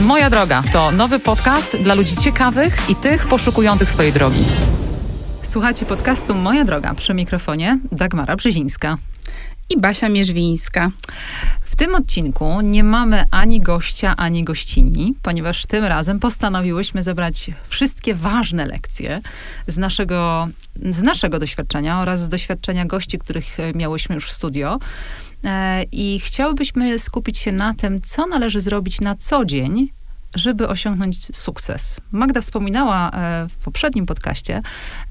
Moja 0.00 0.30
droga 0.30 0.62
to 0.72 0.90
nowy 0.90 1.18
podcast 1.18 1.76
dla 1.76 1.94
ludzi 1.94 2.16
ciekawych 2.16 2.90
i 2.90 2.96
tych 2.96 3.26
poszukujących 3.26 3.90
swojej 3.90 4.12
drogi. 4.12 4.44
Słuchajcie 5.42 5.86
podcastu 5.86 6.34
Moja 6.34 6.64
droga 6.64 6.94
przy 6.94 7.14
mikrofonie 7.14 7.78
Dagmara 7.92 8.36
Brzezińska 8.36 8.96
i 9.70 9.80
Basia 9.80 10.08
Mierzwińska. 10.08 10.90
W 11.62 11.76
tym 11.76 11.94
odcinku 11.94 12.60
nie 12.60 12.84
mamy 12.84 13.24
ani 13.30 13.60
gościa, 13.60 14.14
ani 14.16 14.44
gościni, 14.44 15.14
ponieważ 15.22 15.66
tym 15.66 15.84
razem 15.84 16.20
postanowiłyśmy 16.20 17.02
zebrać 17.02 17.50
wszystkie 17.68 18.14
ważne 18.14 18.66
lekcje 18.66 19.20
z 19.66 19.78
naszego, 19.78 20.48
z 20.90 21.02
naszego 21.02 21.38
doświadczenia 21.38 22.00
oraz 22.00 22.20
z 22.20 22.28
doświadczenia 22.28 22.86
gości, 22.86 23.18
których 23.18 23.56
miałyśmy 23.74 24.14
już 24.14 24.26
w 24.26 24.32
studio. 24.32 24.78
E, 25.44 25.82
I 25.92 26.20
chciałybyśmy 26.20 26.98
skupić 26.98 27.38
się 27.38 27.52
na 27.52 27.74
tym, 27.74 28.00
co 28.00 28.26
należy 28.26 28.60
zrobić 28.60 29.00
na 29.00 29.14
co 29.14 29.44
dzień, 29.44 29.92
żeby 30.34 30.68
osiągnąć 30.68 31.36
sukces. 31.36 32.00
Magda 32.12 32.40
wspominała 32.40 33.10
e, 33.10 33.48
w 33.48 33.56
poprzednim 33.56 34.06
podcaście 34.06 34.60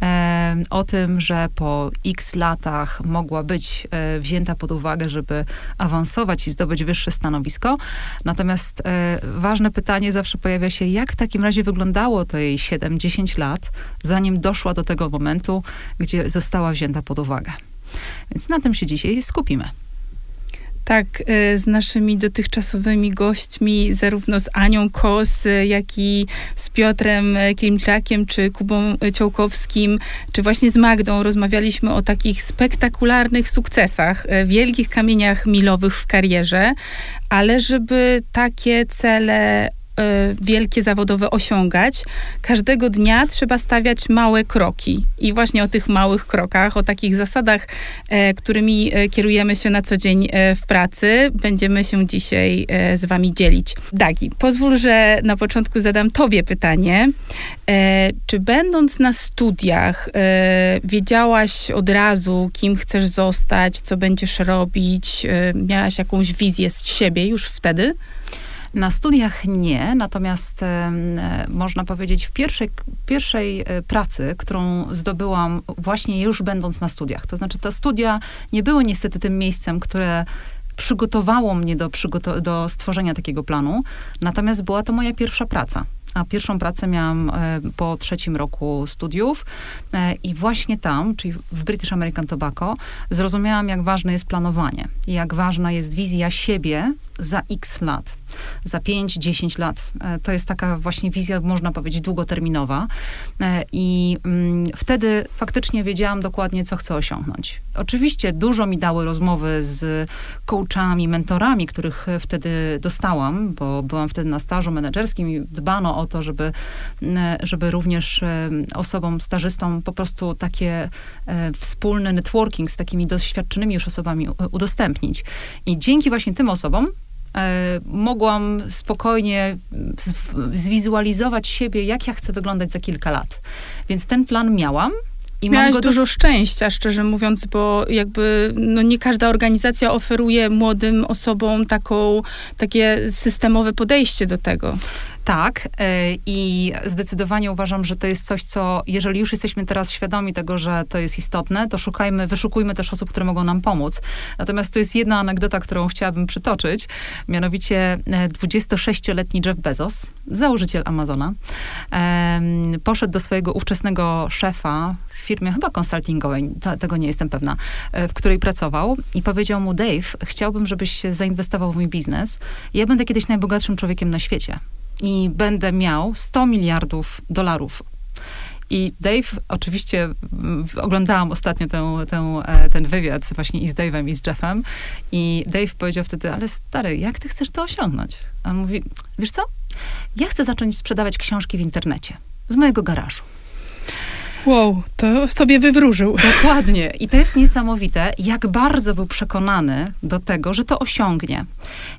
e, 0.01 0.55
o 0.69 0.83
tym, 0.83 1.21
że 1.21 1.47
po 1.55 1.91
x 2.05 2.35
latach 2.35 3.01
mogła 3.05 3.43
być 3.43 3.87
wzięta 4.19 4.55
pod 4.55 4.71
uwagę, 4.71 5.09
żeby 5.09 5.45
awansować 5.77 6.47
i 6.47 6.51
zdobyć 6.51 6.83
wyższe 6.83 7.11
stanowisko. 7.11 7.77
Natomiast 8.25 8.83
ważne 9.23 9.71
pytanie 9.71 10.11
zawsze 10.11 10.37
pojawia 10.37 10.69
się, 10.69 10.85
jak 10.85 11.11
w 11.11 11.15
takim 11.15 11.43
razie 11.43 11.63
wyglądało 11.63 12.25
to 12.25 12.37
jej 12.37 12.57
7-10 12.57 13.39
lat, 13.39 13.71
zanim 14.03 14.41
doszła 14.41 14.73
do 14.73 14.83
tego 14.83 15.09
momentu, 15.09 15.63
gdzie 15.99 16.29
została 16.29 16.71
wzięta 16.71 17.01
pod 17.01 17.19
uwagę. 17.19 17.51
Więc 18.31 18.49
na 18.49 18.59
tym 18.59 18.73
się 18.73 18.85
dzisiaj 18.85 19.21
skupimy. 19.21 19.69
Tak, 20.85 21.05
y, 21.21 21.57
z 21.57 21.67
naszymi 21.67 22.17
dotychczasowymi 22.17 23.11
gośćmi, 23.11 23.93
zarówno 23.93 24.39
z 24.39 24.49
Anią 24.53 24.89
Kos, 24.89 25.45
y, 25.45 25.65
jak 25.67 25.85
i 25.97 26.27
z 26.55 26.69
Piotrem 26.69 27.37
Klimczakiem, 27.57 28.25
czy 28.25 28.51
Kubą 28.51 28.97
Ciołkowskim, 29.13 29.99
czy 30.31 30.41
właśnie 30.41 30.71
z 30.71 30.75
Magdą 30.75 31.23
rozmawialiśmy 31.23 31.93
o 31.93 32.01
takich 32.01 32.43
spektakularnych 32.43 33.49
sukcesach, 33.49 34.25
y, 34.25 34.45
wielkich 34.45 34.89
kamieniach 34.89 35.45
milowych 35.45 35.95
w 35.95 36.07
karierze, 36.07 36.73
ale 37.29 37.59
żeby 37.59 38.21
takie 38.31 38.85
cele 38.85 39.69
Y, 39.69 39.80
wielkie 40.41 40.83
zawodowe 40.83 41.29
osiągać, 41.29 42.03
każdego 42.41 42.89
dnia 42.89 43.27
trzeba 43.27 43.57
stawiać 43.57 44.09
małe 44.09 44.43
kroki. 44.43 45.05
I 45.19 45.33
właśnie 45.33 45.63
o 45.63 45.67
tych 45.67 45.87
małych 45.89 46.27
krokach, 46.27 46.77
o 46.77 46.83
takich 46.83 47.15
zasadach, 47.15 47.67
e, 48.09 48.33
którymi 48.33 48.91
e, 48.93 49.09
kierujemy 49.09 49.55
się 49.55 49.69
na 49.69 49.81
co 49.81 49.97
dzień 49.97 50.27
e, 50.31 50.55
w 50.55 50.65
pracy, 50.65 51.29
będziemy 51.33 51.83
się 51.83 52.07
dzisiaj 52.07 52.67
z 52.95 53.05
wami 53.05 53.33
dzielić. 53.33 53.75
Dagi, 53.93 54.31
pozwól, 54.39 54.77
że 54.77 55.19
na 55.23 55.37
początku 55.37 55.79
zadam 55.79 56.11
tobie 56.11 56.43
pytanie. 56.43 57.09
Czy 58.25 58.39
będąc 58.39 58.99
na 58.99 59.13
studiach, 59.13 60.09
wiedziałaś 60.83 61.71
od 61.71 61.89
razu, 61.89 62.49
kim 62.53 62.75
chcesz 62.75 63.07
zostać, 63.07 63.79
co 63.79 63.97
będziesz 63.97 64.39
robić? 64.39 65.27
Miałaś 65.55 65.97
jakąś 65.97 66.33
wizję 66.33 66.69
z 66.69 66.85
siebie 66.85 67.27
już 67.27 67.45
wtedy? 67.45 67.95
Na 68.73 68.91
studiach 68.91 69.45
nie, 69.45 69.95
natomiast 69.95 70.63
e, 70.63 70.91
można 71.49 71.83
powiedzieć 71.83 72.25
w 72.25 72.31
pierwszej, 72.31 72.69
pierwszej 73.05 73.61
e, 73.61 73.81
pracy, 73.81 74.35
którą 74.37 74.87
zdobyłam 74.95 75.61
właśnie 75.77 76.21
już 76.21 76.41
będąc 76.41 76.81
na 76.81 76.89
studiach. 76.89 77.27
To 77.27 77.37
znaczy 77.37 77.59
te 77.59 77.71
studia 77.71 78.19
nie 78.53 78.63
były 78.63 78.83
niestety 78.83 79.19
tym 79.19 79.37
miejscem, 79.37 79.79
które 79.79 80.25
przygotowało 80.75 81.53
mnie 81.53 81.75
do, 81.75 81.89
do 82.41 82.69
stworzenia 82.69 83.13
takiego 83.13 83.43
planu, 83.43 83.83
natomiast 84.21 84.63
była 84.63 84.83
to 84.83 84.93
moja 84.93 85.13
pierwsza 85.13 85.45
praca. 85.45 85.85
A 86.13 86.25
pierwszą 86.25 86.59
pracę 86.59 86.87
miałam 86.87 87.29
e, 87.29 87.59
po 87.77 87.97
trzecim 87.97 88.35
roku 88.35 88.87
studiów 88.87 89.45
i 90.23 90.33
właśnie 90.33 90.77
tam, 90.77 91.15
czyli 91.15 91.33
w 91.33 91.63
British 91.63 91.93
American 91.93 92.27
Tobacco, 92.27 92.75
zrozumiałam, 93.09 93.69
jak 93.69 93.83
ważne 93.83 94.11
jest 94.11 94.25
planowanie, 94.25 94.87
jak 95.07 95.33
ważna 95.33 95.71
jest 95.71 95.93
wizja 95.93 96.31
siebie 96.31 96.93
za 97.19 97.41
x 97.49 97.81
lat, 97.81 98.20
za 98.63 98.77
5-10 98.77 99.59
lat. 99.59 99.91
E, 100.01 100.19
to 100.19 100.31
jest 100.31 100.47
taka 100.47 100.77
właśnie 100.77 101.11
wizja, 101.11 101.41
można 101.41 101.71
powiedzieć, 101.71 102.01
długoterminowa. 102.01 102.87
I 103.71 104.17
mm, 104.25 104.65
wtedy 104.75 105.25
faktycznie 105.35 105.83
wiedziałam 105.83 106.21
dokładnie, 106.21 106.63
co 106.63 106.75
chcę 106.77 106.95
osiągnąć. 106.95 107.61
Oczywiście 107.75 108.33
dużo 108.33 108.65
mi 108.65 108.77
dały 108.77 109.05
rozmowy 109.05 109.63
z 109.63 110.09
coachami, 110.45 111.07
mentorami, 111.07 111.67
których 111.67 112.07
wtedy 112.19 112.79
dostałam, 112.81 113.53
bo 113.53 113.83
byłam 113.83 114.09
wtedy 114.09 114.29
na 114.29 114.39
stażu 114.39 114.71
menedżerskim 114.71 115.29
i 115.29 115.41
dbano 115.41 115.97
o 115.97 116.07
to, 116.07 116.21
żeby, 116.21 116.51
żeby 117.43 117.71
również 117.71 118.21
osobom 118.75 119.21
stażystom 119.21 119.81
po 119.81 119.91
prostu 119.93 120.35
takie 120.35 120.89
e, 121.27 121.51
wspólny 121.59 122.13
networking 122.13 122.71
z 122.71 122.77
takimi 122.77 123.07
doświadczonymi 123.07 123.73
już 123.73 123.87
osobami 123.87 124.27
udostępnić. 124.51 125.23
I 125.65 125.77
dzięki 125.77 126.09
właśnie 126.09 126.33
tym 126.33 126.49
osobom 126.49 126.85
e, 126.85 126.89
mogłam 127.85 128.63
spokojnie 128.69 129.57
zwizualizować 130.53 131.47
siebie, 131.47 131.83
jak 131.83 132.07
ja 132.07 132.13
chcę 132.13 132.33
wyglądać 132.33 132.71
za 132.71 132.79
kilka 132.79 133.11
lat. 133.11 133.41
Więc 133.89 134.05
ten 134.05 134.25
plan 134.25 134.55
miałam. 134.55 134.91
I 135.41 135.49
Miałaś 135.49 135.73
do... 135.73 135.81
dużo 135.81 136.05
szczęścia, 136.05 136.69
szczerze 136.69 137.03
mówiąc, 137.03 137.45
bo 137.45 137.85
jakby 137.89 138.53
no 138.55 138.81
nie 138.81 138.97
każda 138.97 139.29
organizacja 139.29 139.91
oferuje 139.91 140.49
młodym 140.49 141.05
osobom 141.05 141.65
taką, 141.65 142.21
takie 142.57 143.11
systemowe 143.11 143.73
podejście 143.73 144.25
do 144.25 144.37
tego. 144.37 144.77
Tak 145.23 145.67
e, 145.79 146.13
i 146.25 146.71
zdecydowanie 146.85 147.51
uważam, 147.51 147.85
że 147.85 147.95
to 147.95 148.07
jest 148.07 148.25
coś, 148.25 148.43
co 148.43 148.83
jeżeli 148.87 149.19
już 149.19 149.31
jesteśmy 149.31 149.65
teraz 149.65 149.91
świadomi 149.91 150.33
tego, 150.33 150.57
że 150.57 150.83
to 150.89 150.97
jest 150.97 151.17
istotne, 151.17 151.67
to 151.67 151.77
szukajmy, 151.77 152.27
wyszukujmy 152.27 152.73
też 152.73 152.93
osób, 152.93 153.09
które 153.09 153.25
mogą 153.25 153.43
nam 153.43 153.61
pomóc. 153.61 154.01
Natomiast 154.37 154.73
to 154.73 154.79
jest 154.79 154.95
jedna 154.95 155.19
anegdota, 155.19 155.59
którą 155.59 155.87
chciałabym 155.87 156.27
przytoczyć, 156.27 156.87
mianowicie 157.27 157.97
26-letni 158.43 159.41
e, 159.45 159.49
Jeff 159.49 159.59
Bezos, 159.59 160.05
założyciel 160.27 160.83
Amazona, 160.85 161.33
poszedł 162.83 163.13
do 163.13 163.19
swojego 163.19 163.53
ówczesnego 163.53 164.27
szefa 164.29 164.95
w 165.07 165.17
firmie 165.17 165.51
chyba 165.51 165.69
konsultingowej, 165.69 166.49
tego 166.79 166.97
nie 166.97 167.07
jestem 167.07 167.29
pewna, 167.29 167.55
e, 167.91 168.07
w 168.07 168.13
której 168.13 168.39
pracował 168.39 168.97
i 169.15 169.21
powiedział 169.21 169.61
mu, 169.61 169.73
Dave, 169.73 170.17
chciałbym, 170.25 170.67
żebyś 170.67 171.01
zainwestował 171.11 171.71
w 171.71 171.75
mój 171.75 171.87
biznes. 171.87 172.39
Ja 172.73 172.85
będę 172.85 173.05
kiedyś 173.05 173.27
najbogatszym 173.27 173.75
człowiekiem 173.77 174.09
na 174.09 174.19
świecie 174.19 174.59
i 175.01 175.29
będę 175.29 175.71
miał 175.71 176.15
100 176.15 176.45
miliardów 176.45 177.21
dolarów. 177.29 177.83
I 178.69 178.93
Dave, 178.99 179.39
oczywiście 179.47 180.09
oglądałam 180.81 181.31
ostatnio 181.31 181.67
tę, 181.67 181.97
tę, 182.09 182.41
e, 182.45 182.69
ten 182.69 182.87
wywiad 182.87 183.23
właśnie 183.35 183.59
i 183.61 183.69
z 183.69 183.73
Dave'em, 183.73 184.09
i 184.09 184.15
z 184.15 184.27
Jeffem. 184.27 184.63
I 185.11 185.43
Dave 185.47 185.75
powiedział 185.77 186.03
wtedy, 186.03 186.31
ale 186.31 186.47
stary, 186.47 186.97
jak 186.97 187.19
ty 187.19 187.29
chcesz 187.29 187.49
to 187.49 187.63
osiągnąć? 187.63 188.19
A 188.43 188.49
on 188.49 188.57
mówi, 188.57 188.83
wiesz 189.19 189.31
co? 189.31 189.41
Ja 190.15 190.27
chcę 190.27 190.45
zacząć 190.45 190.77
sprzedawać 190.77 191.17
książki 191.17 191.57
w 191.57 191.61
internecie 191.61 192.17
z 192.49 192.55
mojego 192.55 192.83
garażu. 192.83 193.23
Wow, 194.45 194.83
to 194.95 195.27
sobie 195.27 195.59
wywróżył. 195.59 196.17
Dokładnie. 196.35 196.93
I 196.99 197.07
to 197.07 197.17
jest 197.17 197.35
niesamowite, 197.35 198.13
jak 198.17 198.47
bardzo 198.47 198.93
był 198.93 199.05
przekonany 199.05 199.93
do 200.03 200.19
tego, 200.19 200.53
że 200.53 200.63
to 200.63 200.79
osiągnie. 200.79 201.45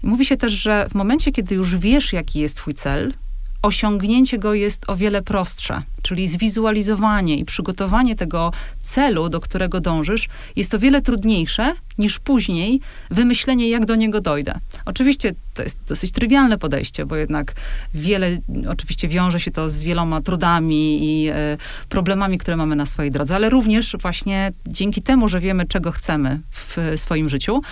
Mówi 0.03 0.25
się 0.25 0.37
też, 0.37 0.53
że 0.53 0.87
w 0.91 0.95
momencie, 0.95 1.33
kiedy 1.33 1.55
już 1.55 1.77
wiesz, 1.77 2.13
jaki 2.13 2.39
jest 2.39 2.57
twój 2.57 2.75
cel, 2.75 3.13
osiągnięcie 3.62 4.39
go 4.39 4.55
jest 4.55 4.84
o 4.91 4.97
wiele 4.97 5.23
prostsze. 5.23 5.83
Czyli 6.03 6.28
zwizualizowanie 6.28 7.37
i 7.37 7.45
przygotowanie 7.45 8.17
tego 8.17 8.53
celu, 8.83 9.28
do 9.28 9.41
którego 9.41 9.81
dążysz, 9.81 10.28
jest 10.56 10.75
o 10.75 10.78
wiele 10.78 11.03
trudniejsze 11.03 11.73
niż 11.99 12.19
później 12.19 12.81
wymyślenie, 13.11 13.69
jak 13.69 13.87
do 13.87 13.95
niego 13.95 14.21
dojdę. 14.21 14.59
Oczywiście 14.84 15.34
to 15.55 15.62
jest 15.62 15.78
dosyć 15.89 16.12
trywialne 16.12 16.59
podejście, 16.59 17.06
bo 17.06 17.17
jednak 17.17 17.55
wiele, 17.94 18.38
oczywiście 18.69 19.09
wiąże 19.09 19.41
się 19.41 19.50
to 19.50 19.70
z 19.70 19.82
wieloma 19.82 20.20
trudami 20.20 20.99
i 21.03 21.29
e, 21.29 21.35
problemami, 21.88 22.38
które 22.38 22.56
mamy 22.56 22.76
na 22.76 22.87
swojej 22.87 23.11
drodze, 23.11 23.35
ale 23.35 23.50
również 23.50 23.97
właśnie 24.03 24.53
dzięki 24.67 25.03
temu, 25.03 25.29
że 25.29 25.41
wiemy, 25.41 25.67
czego 25.67 25.93
chcemy 25.93 26.41
w 26.53 26.76
swoim 26.97 27.29
życiu, 27.29 27.62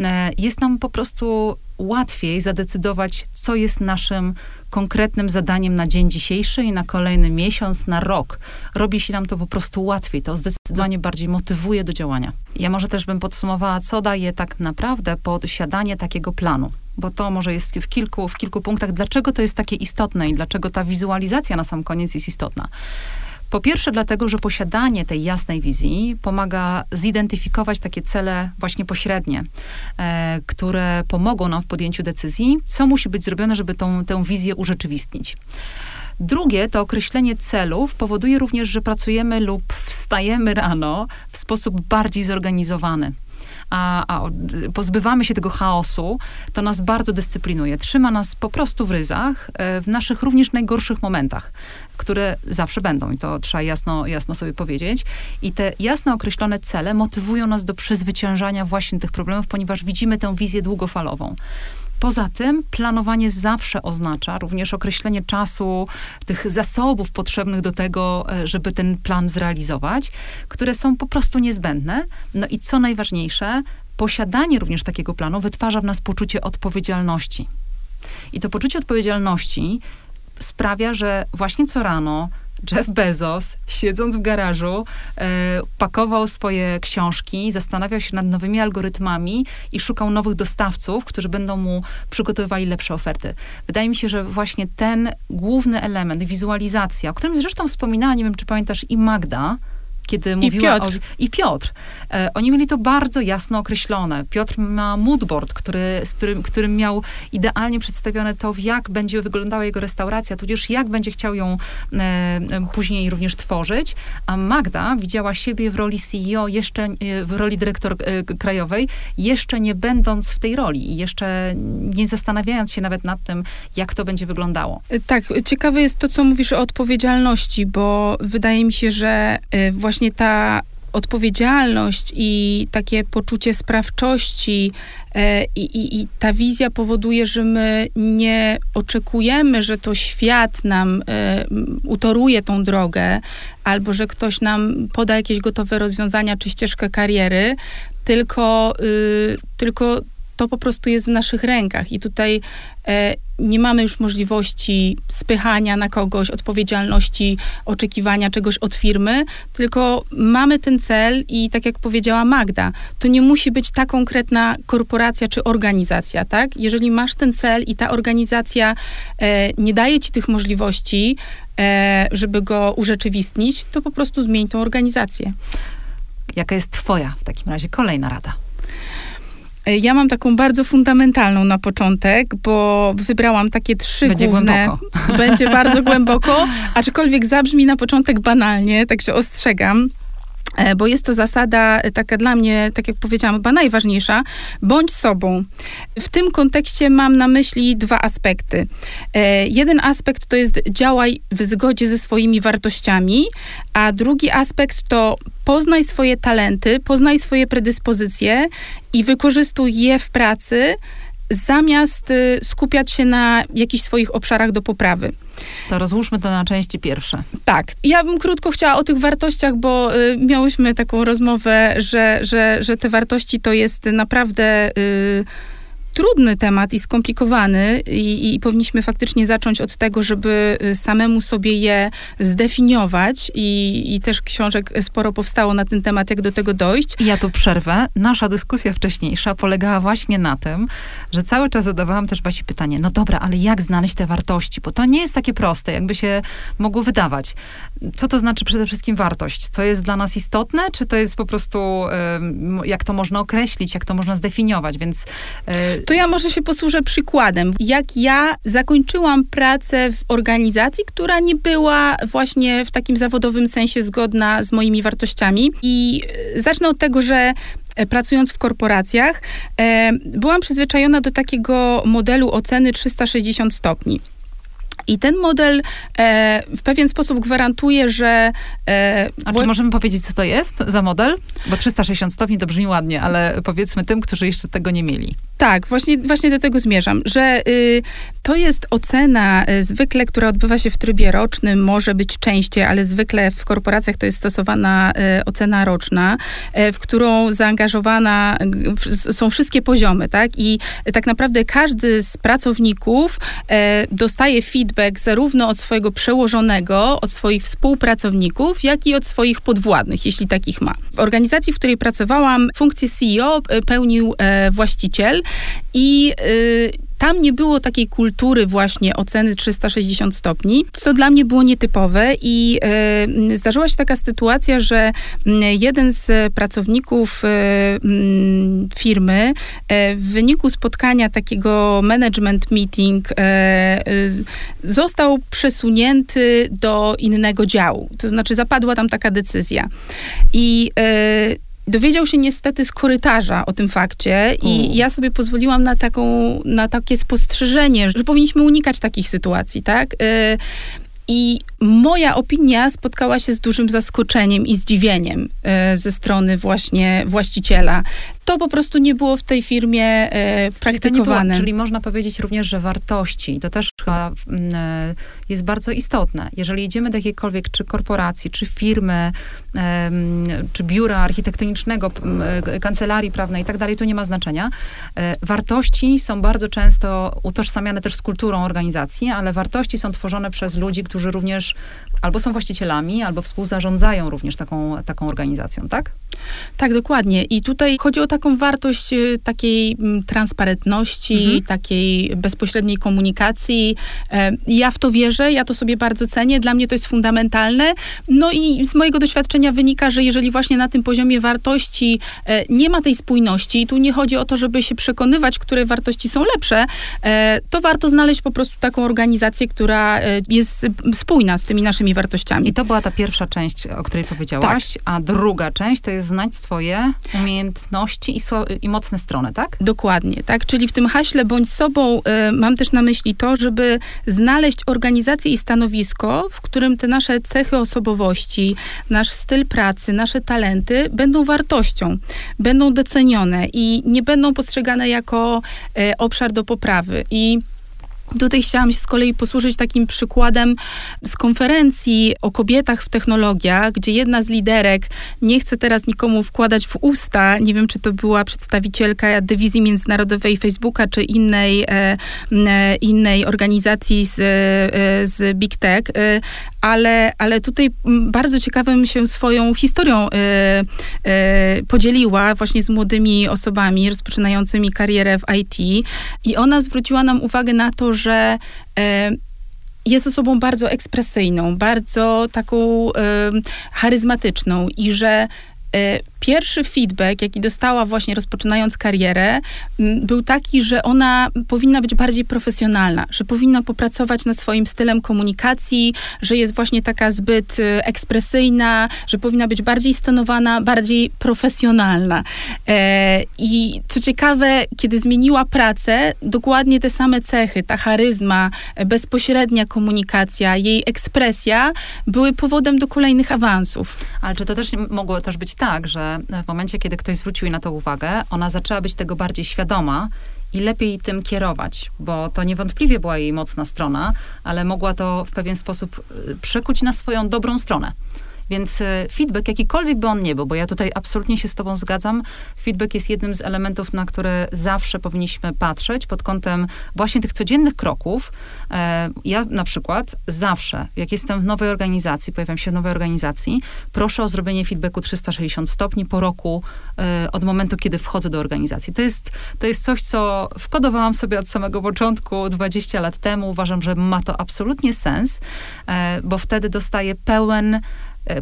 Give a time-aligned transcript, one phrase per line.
[0.00, 4.34] e, jest nam po prostu łatwiej zadecydować, co jest naszym
[4.70, 8.38] konkretnym zadaniem na dzień dzisiejszy i na kolejny miesiąc, na rok.
[8.74, 10.22] Robi się nam to po prostu łatwiej.
[10.22, 12.32] To zdecydowanie bardziej motywuje do działania.
[12.56, 16.70] Ja może też bym podsumowała, co daje tak naprawdę posiadanie takiego planu
[17.00, 20.34] bo to może jest w kilku, w kilku punktach, dlaczego to jest takie istotne i
[20.34, 22.68] dlaczego ta wizualizacja na sam koniec jest istotna.
[23.50, 29.44] Po pierwsze, dlatego, że posiadanie tej jasnej wizji pomaga zidentyfikować takie cele właśnie pośrednie,
[29.98, 34.56] e, które pomogą nam w podjęciu decyzji, co musi być zrobione, żeby tą, tę wizję
[34.56, 35.36] urzeczywistnić.
[36.20, 43.12] Drugie to określenie celów powoduje również, że pracujemy lub wstajemy rano w sposób bardziej zorganizowany
[43.70, 44.22] a, a
[44.74, 46.18] pozbywamy się tego chaosu,
[46.52, 47.78] to nas bardzo dyscyplinuje.
[47.78, 51.52] Trzyma nas po prostu w ryzach, e, w naszych również najgorszych momentach,
[51.96, 55.04] które zawsze będą i to trzeba jasno, jasno sobie powiedzieć.
[55.42, 60.34] I te jasno określone cele motywują nas do przezwyciężania właśnie tych problemów, ponieważ widzimy tę
[60.36, 61.34] wizję długofalową.
[62.00, 65.88] Poza tym planowanie zawsze oznacza również określenie czasu,
[66.26, 70.12] tych zasobów potrzebnych do tego, e, żeby ten plan zrealizować,
[70.48, 72.04] które są po prostu niezbędne.
[72.34, 73.62] No i co najważniejsze,
[73.96, 77.48] posiadanie również takiego planu wytwarza w nas poczucie odpowiedzialności.
[78.32, 79.80] I to poczucie odpowiedzialności
[80.38, 82.28] sprawia, że właśnie co rano
[82.72, 84.84] Jeff Bezos, siedząc w garażu,
[85.18, 91.56] e, pakował swoje książki, zastanawiał się nad nowymi algorytmami i szukał nowych dostawców, którzy będą
[91.56, 93.34] mu przygotowywali lepsze oferty.
[93.66, 98.34] Wydaje mi się, że właśnie ten główny element, wizualizacja, o którym zresztą wspominała, nie wiem,
[98.34, 99.56] czy pamiętasz, i Magda,
[100.10, 100.96] kiedy mówiła I Piotr.
[100.96, 101.00] o...
[101.18, 101.72] I Piotr.
[102.10, 104.24] E, oni mieli to bardzo jasno określone.
[104.30, 107.02] Piotr ma moodboard, który, z którym, którym miał
[107.32, 111.56] idealnie przedstawione to, jak będzie wyglądała jego restauracja, tudzież jak będzie chciał ją
[111.92, 112.40] e, e
[112.72, 113.94] później również tworzyć.
[114.26, 119.60] A Magda widziała siebie w roli CEO, jeszcze e, w roli dyrektor e, krajowej, jeszcze
[119.60, 121.54] nie będąc w tej roli i jeszcze
[121.96, 123.44] nie zastanawiając się nawet nad tym,
[123.76, 124.82] jak to będzie wyglądało.
[124.88, 129.38] E, tak, ciekawe jest to, co mówisz o odpowiedzialności, bo wydaje mi się, że
[129.72, 130.60] właśnie właśnie ta
[130.92, 134.72] odpowiedzialność i takie poczucie sprawczości
[135.14, 141.44] e, i, i, ta wizja powoduje, że my nie oczekujemy, że to świat nam e,
[141.84, 143.20] utoruje tą drogę,
[143.64, 147.56] albo że ktoś nam poda jakieś gotowe rozwiązania czy ścieżkę kariery,
[148.04, 150.00] tylko, y, tylko
[150.40, 152.40] to po prostu jest w naszych rękach i tutaj
[152.88, 160.58] e, nie mamy już możliwości spychania na kogoś, odpowiedzialności, oczekiwania czegoś od firmy, tylko mamy
[160.58, 165.44] ten cel i tak jak powiedziała Magda, to nie musi być ta konkretna korporacja czy
[165.44, 166.56] organizacja, tak?
[166.56, 168.74] Jeżeli masz ten cel i ta organizacja
[169.18, 171.16] e, nie daje ci tych możliwości,
[171.58, 175.32] e, żeby go urzeczywistnić, to po prostu zmień tą organizację.
[176.36, 178.49] Jaka jest twoja w takim razie kolejna rada?
[179.66, 184.66] E, ja mam taką bardzo fundamentalną na początek, bo wybrałam takie trzy Będzie główne.
[184.66, 185.16] Głęboko.
[185.16, 189.88] Będzie bardzo głęboko, aczkolwiek zabrzmi na początek banalnie, także ostrzegam.
[190.60, 194.22] E, bo jest to zasada e, taka dla mnie, tak jak powiedziałam, chyba najważniejsza,
[194.62, 195.44] bądź sobą.
[196.00, 198.66] W tym kontekście mam na myśli dwa aspekty.
[199.14, 203.24] E, jeden aspekt to jest działaj w zgodzie ze swoimi wartościami,
[203.72, 208.48] a drugi aspekt to poznaj swoje talenty, poznaj swoje predyspozycje
[208.92, 210.74] i wykorzystuj je w pracy,
[211.30, 215.12] zamiast y, skupiać się na jakichś swoich obszarach do poprawy.
[215.68, 217.22] To rozłóżmy to na części pierwsze.
[217.44, 217.66] Tak.
[217.84, 222.76] Ja bym krótko chciała o tych wartościach, bo y, miałyśmy taką rozmowę, że, że, że
[222.76, 224.70] te wartości to jest naprawdę...
[224.78, 225.24] Y,
[225.94, 231.58] trudny temat i skomplikowany i, i, powinniśmy faktycznie zacząć od tego, żeby y, samemu sobie
[231.58, 231.90] je
[232.20, 236.96] zdefiniować i, i też książek sporo powstało na ten temat, jak do tego dojść.
[237.00, 237.86] Ja tu przerwę.
[237.96, 240.68] Nasza dyskusja wcześniejsza polegała właśnie na tym,
[241.12, 244.60] że cały czas zadawałam też Basi pytanie, no dobra, ale jak znaleźć te wartości?
[244.60, 246.22] Bo to nie jest takie proste, jakby się
[246.58, 247.34] mogło wydawać.
[247.96, 249.48] Co to znaczy przede wszystkim wartość?
[249.48, 251.82] Co jest dla nas istotne, czy to jest po prostu,
[252.64, 256.82] jak to można określić, jak to można zdefiniować, więc y, to ja może się posłużę
[256.82, 257.52] przykładem.
[257.60, 264.44] Jak ja zakończyłam pracę w organizacji, która nie była właśnie w takim zawodowym sensie zgodna
[264.44, 265.50] z moimi wartościami.
[265.62, 266.02] I
[266.36, 267.32] e, zacznę od tego, że
[267.76, 269.22] e, pracując w korporacjach,
[269.60, 274.00] e, byłam przyzwyczajona do takiego modelu oceny 360 stopni.
[274.86, 275.62] I ten model
[275.98, 278.32] e, w pewien sposób gwarantuje, że.
[278.68, 281.16] E, A czy możemy powiedzieć, co to jest za model?
[281.46, 285.14] Bo 360 stopni to brzmi ładnie, ale powiedzmy tym, którzy jeszcze tego nie mieli.
[285.38, 287.82] Tak, właśnie, właśnie do tego zmierzam, że y,
[288.22, 292.84] to jest ocena y, zwykle, która odbywa się w trybie rocznym, może być częściej, ale
[292.84, 296.16] zwykle w korporacjach to jest stosowana y, ocena roczna,
[296.58, 298.38] y, w którą zaangażowana
[299.10, 300.30] są wszystkie poziomy, tak?
[300.36, 300.58] I
[300.92, 303.54] tak naprawdę każdy z pracowników y,
[303.92, 310.28] dostaje feedback zarówno od swojego przełożonego, od swoich współpracowników, jak i od swoich podwładnych, jeśli
[310.28, 310.74] takich ma.
[310.92, 314.14] W organizacji, w której pracowałam, funkcję CEO pełnił
[314.50, 315.22] właściciel,
[315.74, 321.42] i y, tam nie było takiej kultury właśnie oceny 360 stopni, co dla mnie było
[321.42, 322.58] nietypowe i
[323.32, 324.92] e, zdarzyła się taka sytuacja, że
[325.58, 327.28] jeden z pracowników e,
[328.78, 329.32] firmy
[329.68, 333.08] e, w wyniku spotkania takiego management meeting
[334.64, 337.90] został przesunięty do innego działu.
[337.98, 339.68] To znaczy zapadła tam taka decyzja.
[340.32, 340.70] I
[341.70, 346.02] dowiedział się niestety z korytarza o tym fakcie i ja sobie pozwoliłam na taką,
[346.44, 349.88] na takie spostrzeżenie, że powinniśmy unikać takich sytuacji, tak?
[351.08, 357.82] I moja opinia spotkała się z dużym zaskoczeniem i zdziwieniem e, ze strony właśnie właściciela.
[358.24, 361.20] To po prostu nie było w tej firmie e, praktykowane.
[361.20, 364.94] Czyli, było, czyli można powiedzieć również, że wartości, to też chyba mm, e,
[365.28, 366.28] jest bardzo istotne.
[366.36, 369.12] Jeżeli idziemy do jakiejkolwiek czy korporacji, czy firmy,
[370.52, 371.90] czy biura architektonicznego,
[372.60, 374.50] kancelarii prawnej i tak dalej, to nie ma znaczenia.
[375.22, 380.84] Wartości są bardzo często utożsamiane też z kulturą organizacji, ale wartości są tworzone przez ludzi,
[380.84, 381.49] którzy również
[382.02, 385.92] albo są właścicielami, albo współzarządzają również taką, taką organizacją, tak?
[386.56, 387.24] Tak, dokładnie.
[387.24, 391.42] I tutaj chodzi o taką wartość y, takiej mm, transparentności, mhm.
[391.42, 393.76] takiej bezpośredniej komunikacji.
[394.10, 396.40] E, ja w to wierzę, ja to sobie bardzo cenię.
[396.40, 397.74] Dla mnie to jest fundamentalne.
[398.08, 402.68] No i z mojego doświadczenia wynika, że jeżeli właśnie na tym poziomie wartości e, nie
[402.68, 406.24] ma tej spójności, i tu nie chodzi o to, żeby się przekonywać, które wartości są
[406.34, 406.64] lepsze,
[407.04, 412.48] e, to warto znaleźć po prostu taką organizację, która jest spójna z tymi naszymi wartościami.
[412.48, 414.82] I to była ta pierwsza część, o której powiedziałaś, tak.
[414.84, 418.20] a druga część to jest znać swoje umiejętności i,
[418.62, 419.56] i mocne strony, tak?
[419.60, 420.46] Dokładnie, tak.
[420.46, 425.32] Czyli w tym haśle bądź sobą y, mam też na myśli to, żeby znaleźć organizację
[425.32, 428.56] i stanowisko, w którym te nasze cechy osobowości,
[428.90, 431.96] nasz styl pracy, nasze talenty będą wartością,
[432.38, 435.42] będą docenione i nie będą postrzegane jako
[435.78, 437.04] y, obszar do poprawy.
[437.10, 437.38] I
[438.18, 440.56] Tutaj chciałam się z kolei posłużyć takim przykładem
[441.04, 444.86] z konferencji o kobietach w technologiach, gdzie jedna z liderek,
[445.22, 450.36] nie chcę teraz nikomu wkładać w usta, nie wiem, czy to była przedstawicielka dywizji międzynarodowej
[450.36, 451.96] Facebooka, czy innej, e,
[452.32, 456.20] e, innej organizacji z, e, z Big Tech, e,
[456.60, 460.62] ale, ale tutaj bardzo ciekawym się swoją historią e,
[461.04, 465.84] e, podzieliła właśnie z młodymi osobami rozpoczynającymi karierę w IT
[466.24, 468.38] i ona zwróciła nam uwagę na to, że
[468.78, 469.10] e,
[469.86, 472.88] jest osobą bardzo ekspresyjną, bardzo taką
[473.72, 475.28] charyzmatyczną i że
[476.20, 479.40] pierwszy feedback, jaki dostała właśnie rozpoczynając karierę,
[479.78, 485.94] był taki, że ona powinna być bardziej profesjonalna, że powinna popracować nad swoim stylem komunikacji,
[486.22, 492.24] że jest właśnie taka zbyt y, ekspresyjna, że powinna być bardziej stonowana, bardziej profesjonalna.
[492.68, 498.50] E, I co ciekawe, kiedy zmieniła pracę, dokładnie te same cechy, ta charyzma,
[498.86, 501.72] bezpośrednia komunikacja, jej ekspresja
[502.06, 504.04] były powodem do kolejnych awansów.
[504.22, 507.52] Ale czy to też mogło też być tak, że w momencie, kiedy ktoś zwrócił jej
[507.52, 510.08] na to uwagę, ona zaczęła być tego bardziej świadoma
[510.52, 514.12] i lepiej tym kierować, bo to niewątpliwie była jej mocna strona,
[514.44, 517.92] ale mogła to w pewien sposób y, przekuć na swoją dobrą stronę.
[518.50, 521.76] Więc e, feedback, jakikolwiek by on nie był, bo ja tutaj absolutnie się z tobą
[521.76, 522.22] zgadzam,
[522.62, 526.66] feedback jest jednym z elementów, na które zawsze powinniśmy patrzeć pod kątem
[526.96, 528.32] właśnie tych codziennych kroków.
[528.70, 533.60] E, ja na przykład zawsze, jak jestem w nowej organizacji, pojawiam się w nowej organizacji,
[533.92, 536.62] proszę o zrobienie feedbacku 360 stopni po roku
[536.98, 538.92] e, od momentu, kiedy wchodzę do organizacji.
[538.92, 543.50] To jest, to jest coś, co wkodowałam sobie od samego początku 20 lat temu.
[543.50, 545.40] Uważam, że ma to absolutnie sens,
[546.22, 547.80] bo wtedy dostaję pełen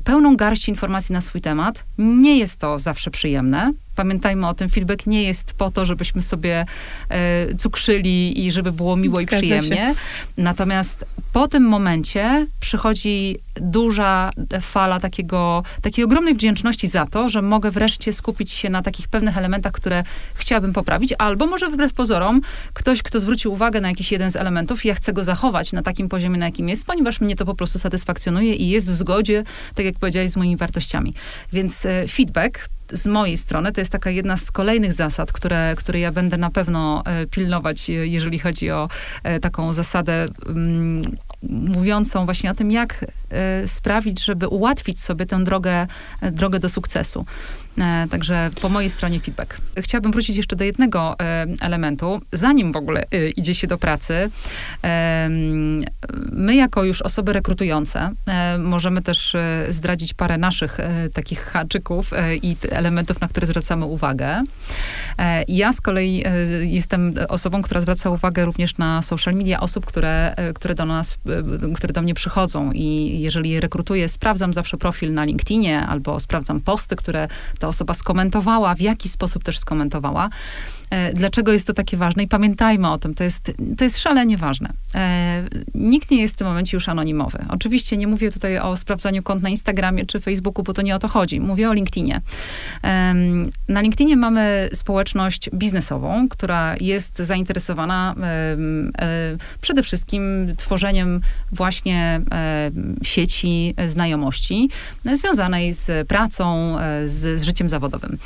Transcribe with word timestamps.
pełną 0.04 0.36
garść 0.36 0.68
informacji 0.68 1.12
na 1.12 1.20
swój 1.20 1.40
temat. 1.40 1.84
Nie 1.98 2.38
jest 2.38 2.60
to 2.60 2.78
zawsze 2.78 3.10
przyjemne, 3.10 3.72
Pamiętajmy 3.98 4.48
o 4.48 4.54
tym, 4.54 4.68
feedback 4.68 5.06
nie 5.06 5.22
jest 5.22 5.52
po 5.52 5.70
to, 5.70 5.86
żebyśmy 5.86 6.22
sobie 6.22 6.66
e, 7.08 7.54
cukrzyli 7.54 8.46
i 8.46 8.52
żeby 8.52 8.72
było 8.72 8.96
miło 8.96 9.22
Zgadza 9.22 9.36
i 9.36 9.38
przyjemnie. 9.38 9.76
Się. 9.76 9.94
Natomiast 10.36 11.04
po 11.32 11.48
tym 11.48 11.62
momencie 11.62 12.46
przychodzi 12.60 13.36
duża 13.54 14.30
fala 14.60 15.00
takiego, 15.00 15.62
takiej 15.82 16.04
ogromnej 16.04 16.34
wdzięczności 16.34 16.88
za 16.88 17.06
to, 17.06 17.28
że 17.28 17.42
mogę 17.42 17.70
wreszcie 17.70 18.12
skupić 18.12 18.52
się 18.52 18.70
na 18.70 18.82
takich 18.82 19.08
pewnych 19.08 19.38
elementach, 19.38 19.72
które 19.72 20.04
chciałabym 20.34 20.72
poprawić, 20.72 21.14
albo 21.18 21.46
może 21.46 21.70
wbrew 21.70 21.92
pozorom 21.92 22.40
ktoś, 22.72 23.02
kto 23.02 23.20
zwrócił 23.20 23.52
uwagę 23.52 23.80
na 23.80 23.88
jakiś 23.88 24.12
jeden 24.12 24.30
z 24.30 24.36
elementów, 24.36 24.84
ja 24.84 24.94
chcę 24.94 25.12
go 25.12 25.24
zachować 25.24 25.72
na 25.72 25.82
takim 25.82 26.08
poziomie, 26.08 26.38
na 26.38 26.46
jakim 26.46 26.68
jest, 26.68 26.86
ponieważ 26.86 27.20
mnie 27.20 27.36
to 27.36 27.44
po 27.44 27.54
prostu 27.54 27.78
satysfakcjonuje 27.78 28.54
i 28.54 28.68
jest 28.68 28.90
w 28.90 28.94
zgodzie, 28.94 29.44
tak 29.74 29.86
jak 29.86 29.94
powiedziałeś, 29.98 30.30
z 30.30 30.36
moimi 30.36 30.56
wartościami. 30.56 31.14
Więc 31.52 31.86
e, 31.86 32.08
feedback 32.08 32.68
z 32.92 33.06
mojej 33.06 33.36
strony 33.36 33.72
to 33.72 33.80
jest 33.80 33.92
taka 33.92 34.10
jedna 34.10 34.36
z 34.36 34.50
kolejnych 34.50 34.92
zasad, 34.92 35.32
które, 35.32 35.74
które 35.76 36.00
ja 36.00 36.12
będę 36.12 36.36
na 36.36 36.50
pewno 36.50 37.02
e, 37.06 37.26
pilnować, 37.26 37.88
jeżeli 37.88 38.38
chodzi 38.38 38.70
o 38.70 38.88
e, 39.22 39.40
taką 39.40 39.72
zasadę 39.72 40.26
mm, 40.46 41.16
mówiącą 41.50 42.24
właśnie 42.24 42.50
o 42.50 42.54
tym, 42.54 42.70
jak 42.70 43.04
sprawić, 43.66 44.24
żeby 44.24 44.48
ułatwić 44.48 45.00
sobie 45.00 45.26
tę 45.26 45.44
drogę, 45.44 45.86
drogę 46.32 46.58
do 46.58 46.68
sukcesu. 46.68 47.26
E, 47.80 48.08
także 48.10 48.48
po 48.62 48.68
mojej 48.68 48.90
stronie 48.90 49.20
feedback. 49.20 49.56
Chciałabym 49.78 50.12
wrócić 50.12 50.36
jeszcze 50.36 50.56
do 50.56 50.64
jednego 50.64 51.16
e, 51.20 51.46
elementu. 51.60 52.20
Zanim 52.32 52.72
w 52.72 52.76
ogóle 52.76 53.04
e, 53.10 53.30
idzie 53.30 53.54
się 53.54 53.66
do 53.66 53.78
pracy, 53.78 54.30
my 56.32 56.54
jako 56.54 56.84
już 56.84 57.02
osoby 57.02 57.32
rekrutujące 57.32 58.10
możemy 58.58 59.02
też 59.02 59.36
zdradzić 59.68 60.14
parę 60.14 60.38
naszych 60.38 60.78
takich 61.14 61.40
haczyków 61.40 62.10
i 62.42 62.56
elementów, 62.70 63.20
na 63.20 63.28
które 63.28 63.46
zwracamy 63.46 63.84
uwagę. 63.84 64.44
Ja 65.48 65.72
z 65.72 65.80
kolei 65.80 66.24
jestem 66.60 67.14
osobą, 67.28 67.62
która 67.62 67.80
zwraca 67.80 68.10
uwagę 68.10 68.44
również 68.44 68.78
na 68.78 69.02
social 69.02 69.34
media 69.34 69.60
osób, 69.60 69.86
które, 69.86 70.34
które 70.54 70.74
do 70.74 70.84
nas, 70.84 71.18
które 71.74 71.92
do 71.92 72.02
mnie 72.02 72.14
przychodzą 72.14 72.72
i 72.72 73.20
jeżeli 73.20 73.50
je 73.50 73.60
rekrutuję, 73.60 74.08
sprawdzam 74.08 74.54
zawsze 74.54 74.76
profil 74.76 75.14
na 75.14 75.24
LinkedInie 75.24 75.80
albo 75.80 76.20
sprawdzam 76.20 76.60
posty, 76.60 76.96
które 76.96 77.28
ta 77.68 77.70
osoba 77.70 77.94
skomentowała, 77.94 78.74
w 78.74 78.80
jaki 78.80 79.08
sposób 79.08 79.44
też 79.44 79.58
skomentowała. 79.58 80.30
E, 80.90 81.12
dlaczego 81.12 81.52
jest 81.52 81.66
to 81.66 81.74
takie 81.74 81.96
ważne? 81.96 82.22
I 82.22 82.28
pamiętajmy 82.28 82.90
o 82.90 82.98
tym, 82.98 83.14
to 83.14 83.24
jest, 83.24 83.52
to 83.78 83.84
jest 83.84 83.98
szalenie 83.98 84.36
ważne. 84.36 84.72
E, 84.94 85.42
nikt 85.74 86.10
nie 86.10 86.22
jest 86.22 86.34
w 86.34 86.38
tym 86.38 86.46
momencie 86.46 86.76
już 86.76 86.88
anonimowy. 86.88 87.44
Oczywiście 87.48 87.96
nie 87.96 88.06
mówię 88.06 88.32
tutaj 88.32 88.58
o 88.58 88.76
sprawdzaniu 88.76 89.22
kont 89.22 89.42
na 89.42 89.48
Instagramie 89.48 90.06
czy 90.06 90.20
Facebooku, 90.20 90.64
bo 90.64 90.74
to 90.74 90.82
nie 90.82 90.96
o 90.96 90.98
to 90.98 91.08
chodzi. 91.08 91.40
Mówię 91.40 91.70
o 91.70 91.72
LinkedInie. 91.72 92.20
Na 93.68 93.80
LinkedInie 93.80 94.16
mamy 94.16 94.68
społeczność 94.74 95.50
biznesową, 95.50 96.28
która 96.28 96.76
jest 96.80 97.18
zainteresowana 97.18 98.14
e, 98.18 99.36
przede 99.60 99.82
wszystkim 99.82 100.54
tworzeniem 100.56 101.20
właśnie 101.52 102.20
sieci 103.02 103.74
znajomości 103.86 104.70
związanej 105.14 105.74
z 105.74 106.08
pracą, 106.08 106.76
z, 107.06 107.40
z 107.40 107.42
życiem 107.42 107.68
zawodowym. 107.68 108.18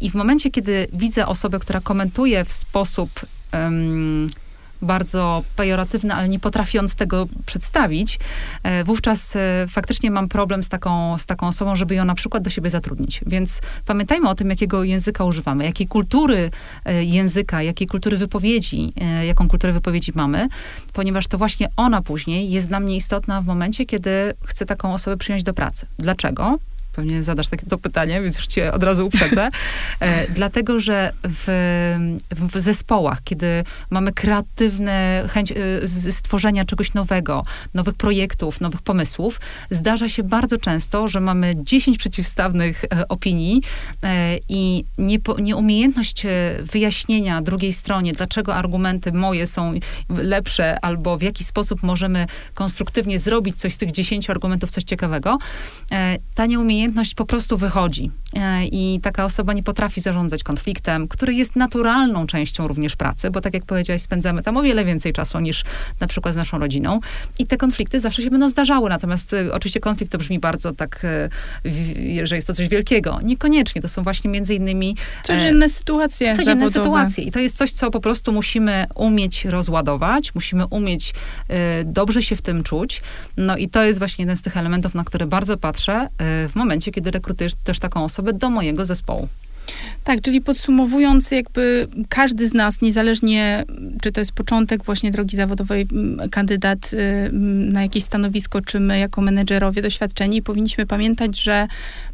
I 0.00 0.10
w 0.10 0.14
momencie, 0.14 0.50
kiedy 0.50 0.86
widzę 0.92 1.26
osobę, 1.26 1.58
która 1.58 1.80
komentuje 1.90 2.44
w 2.44 2.52
sposób 2.52 3.10
um, 3.52 4.30
bardzo 4.82 5.42
pejoratywny, 5.56 6.14
ale 6.14 6.28
nie 6.28 6.40
potrafiąc 6.40 6.94
tego 6.94 7.26
przedstawić, 7.46 8.18
e, 8.62 8.84
wówczas 8.84 9.36
e, 9.36 9.66
faktycznie 9.68 10.10
mam 10.10 10.28
problem 10.28 10.62
z 10.62 10.68
taką, 10.68 11.18
z 11.18 11.26
taką 11.26 11.48
osobą, 11.48 11.76
żeby 11.76 11.94
ją 11.94 12.04
na 12.04 12.14
przykład 12.14 12.42
do 12.42 12.50
siebie 12.50 12.70
zatrudnić. 12.70 13.20
Więc 13.26 13.60
pamiętajmy 13.86 14.28
o 14.28 14.34
tym, 14.34 14.50
jakiego 14.50 14.84
języka 14.84 15.24
używamy, 15.24 15.64
jakiej 15.64 15.86
kultury 15.86 16.50
e, 16.84 17.04
języka, 17.04 17.62
jakiej 17.62 17.86
kultury 17.86 18.16
wypowiedzi, 18.16 18.92
jaką 19.26 19.48
kulturę 19.48 19.72
wypowiedzi 19.72 20.12
mamy, 20.14 20.48
ponieważ 20.92 21.26
to 21.26 21.38
właśnie 21.38 21.68
ona 21.76 22.02
później 22.02 22.50
jest 22.50 22.68
dla 22.68 22.80
mnie 22.80 22.96
istotna 22.96 23.42
w 23.42 23.46
momencie, 23.46 23.86
kiedy 23.86 24.34
chcę 24.44 24.66
taką 24.66 24.94
osobę 24.94 25.16
przyjąć 25.16 25.42
do 25.42 25.54
pracy. 25.54 25.86
Dlaczego? 25.98 26.58
Pewnie 27.00 27.22
zadasz 27.22 27.48
takie 27.48 27.66
to 27.66 27.78
pytanie, 27.78 28.22
więc 28.22 28.36
już 28.36 28.46
cię 28.46 28.72
od 28.72 28.82
razu 28.82 29.06
uprzedzę. 29.06 29.48
E, 30.00 30.26
dlatego, 30.38 30.80
że 30.80 31.12
w, 31.24 31.46
w 32.30 32.60
zespołach, 32.60 33.18
kiedy 33.24 33.64
mamy 33.90 34.12
kreatywne 34.12 35.24
chęć 35.30 35.52
e, 35.52 35.88
stworzenia 36.12 36.64
czegoś 36.64 36.94
nowego, 36.94 37.44
nowych 37.74 37.94
projektów, 37.94 38.60
nowych 38.60 38.82
pomysłów, 38.82 39.40
zdarza 39.70 40.08
się 40.08 40.22
bardzo 40.22 40.58
często, 40.58 41.08
że 41.08 41.20
mamy 41.20 41.54
10 41.56 41.98
przeciwstawnych 41.98 42.84
e, 42.84 43.08
opinii 43.08 43.62
e, 44.02 44.38
i 44.48 44.84
niepo, 44.98 45.40
nieumiejętność 45.40 46.26
wyjaśnienia 46.62 47.42
drugiej 47.42 47.72
stronie, 47.72 48.12
dlaczego 48.12 48.54
argumenty 48.54 49.12
moje 49.12 49.46
są 49.46 49.74
lepsze, 50.08 50.80
albo 50.84 51.18
w 51.18 51.22
jaki 51.22 51.44
sposób 51.44 51.82
możemy 51.82 52.26
konstruktywnie 52.54 53.18
zrobić 53.18 53.56
coś 53.56 53.74
z 53.74 53.78
tych 53.78 53.90
10 53.92 54.30
argumentów, 54.30 54.70
coś 54.70 54.84
ciekawego, 54.84 55.38
ta 56.34 56.46
nieumiejętność 56.46 56.89
umiejętność 56.90 57.14
po 57.14 57.24
prostu 57.24 57.58
wychodzi 57.58 58.10
i 58.72 59.00
taka 59.02 59.24
osoba 59.24 59.52
nie 59.52 59.62
potrafi 59.62 60.00
zarządzać 60.00 60.42
konfliktem, 60.42 61.08
który 61.08 61.34
jest 61.34 61.56
naturalną 61.56 62.26
częścią 62.26 62.68
również 62.68 62.96
pracy, 62.96 63.30
bo 63.30 63.40
tak 63.40 63.54
jak 63.54 63.64
powiedziałaś, 63.64 64.02
spędzamy 64.02 64.42
tam 64.42 64.56
o 64.56 64.62
wiele 64.62 64.84
więcej 64.84 65.12
czasu 65.12 65.40
niż 65.40 65.64
na 66.00 66.06
przykład 66.06 66.34
z 66.34 66.36
naszą 66.36 66.58
rodziną 66.58 67.00
i 67.38 67.46
te 67.46 67.56
konflikty 67.56 68.00
zawsze 68.00 68.22
się 68.22 68.30
będą 68.30 68.48
zdarzały, 68.48 68.88
natomiast 68.88 69.32
e, 69.34 69.52
oczywiście 69.52 69.80
konflikt 69.80 70.12
to 70.12 70.18
brzmi 70.18 70.38
bardzo 70.38 70.72
tak, 70.72 71.04
e, 71.04 72.26
że 72.26 72.34
jest 72.34 72.46
to 72.46 72.54
coś 72.54 72.68
wielkiego. 72.68 73.18
Niekoniecznie, 73.22 73.82
to 73.82 73.88
są 73.88 74.02
właśnie 74.02 74.30
między 74.30 74.54
innymi... 74.54 74.96
Codzienne 75.22 75.68
sytuacje 75.68 76.36
Codzienne 76.36 76.68
zawodowe. 76.68 77.00
sytuacje 77.00 77.24
i 77.24 77.32
to 77.32 77.38
jest 77.38 77.56
coś, 77.56 77.72
co 77.72 77.90
po 77.90 78.00
prostu 78.00 78.32
musimy 78.32 78.86
umieć 78.94 79.44
rozładować, 79.44 80.34
musimy 80.34 80.66
umieć 80.66 81.14
dobrze 81.84 82.22
się 82.22 82.36
w 82.36 82.42
tym 82.42 82.62
czuć, 82.62 83.02
no 83.36 83.56
i 83.56 83.68
to 83.68 83.84
jest 83.84 83.98
właśnie 83.98 84.22
jeden 84.22 84.36
z 84.36 84.42
tych 84.42 84.56
elementów, 84.56 84.94
na 84.94 85.04
które 85.04 85.26
bardzo 85.26 85.56
patrzę 85.56 86.08
w 86.48 86.52
momencie, 86.54 86.70
momencie, 86.70 86.92
kiedy 86.92 87.10
rekrutujesz 87.10 87.54
też 87.54 87.78
taką 87.78 88.04
osobę 88.04 88.19
do 88.22 88.50
mojego 88.50 88.84
zespołu. 88.84 89.28
Tak, 90.04 90.20
czyli 90.20 90.40
podsumowując, 90.40 91.30
jakby 91.30 91.86
każdy 92.08 92.48
z 92.48 92.54
nas, 92.54 92.80
niezależnie 92.80 93.64
czy 94.02 94.12
to 94.12 94.20
jest 94.20 94.32
początek 94.32 94.84
właśnie 94.84 95.10
drogi 95.10 95.36
zawodowej, 95.36 95.86
kandydat 96.30 96.90
na 97.32 97.82
jakieś 97.82 98.04
stanowisko, 98.04 98.60
czy 98.60 98.80
my 98.80 98.98
jako 98.98 99.20
menedżerowie 99.20 99.82
doświadczeni, 99.82 100.42
powinniśmy 100.42 100.86
pamiętać, 100.86 101.40
że 101.40 101.68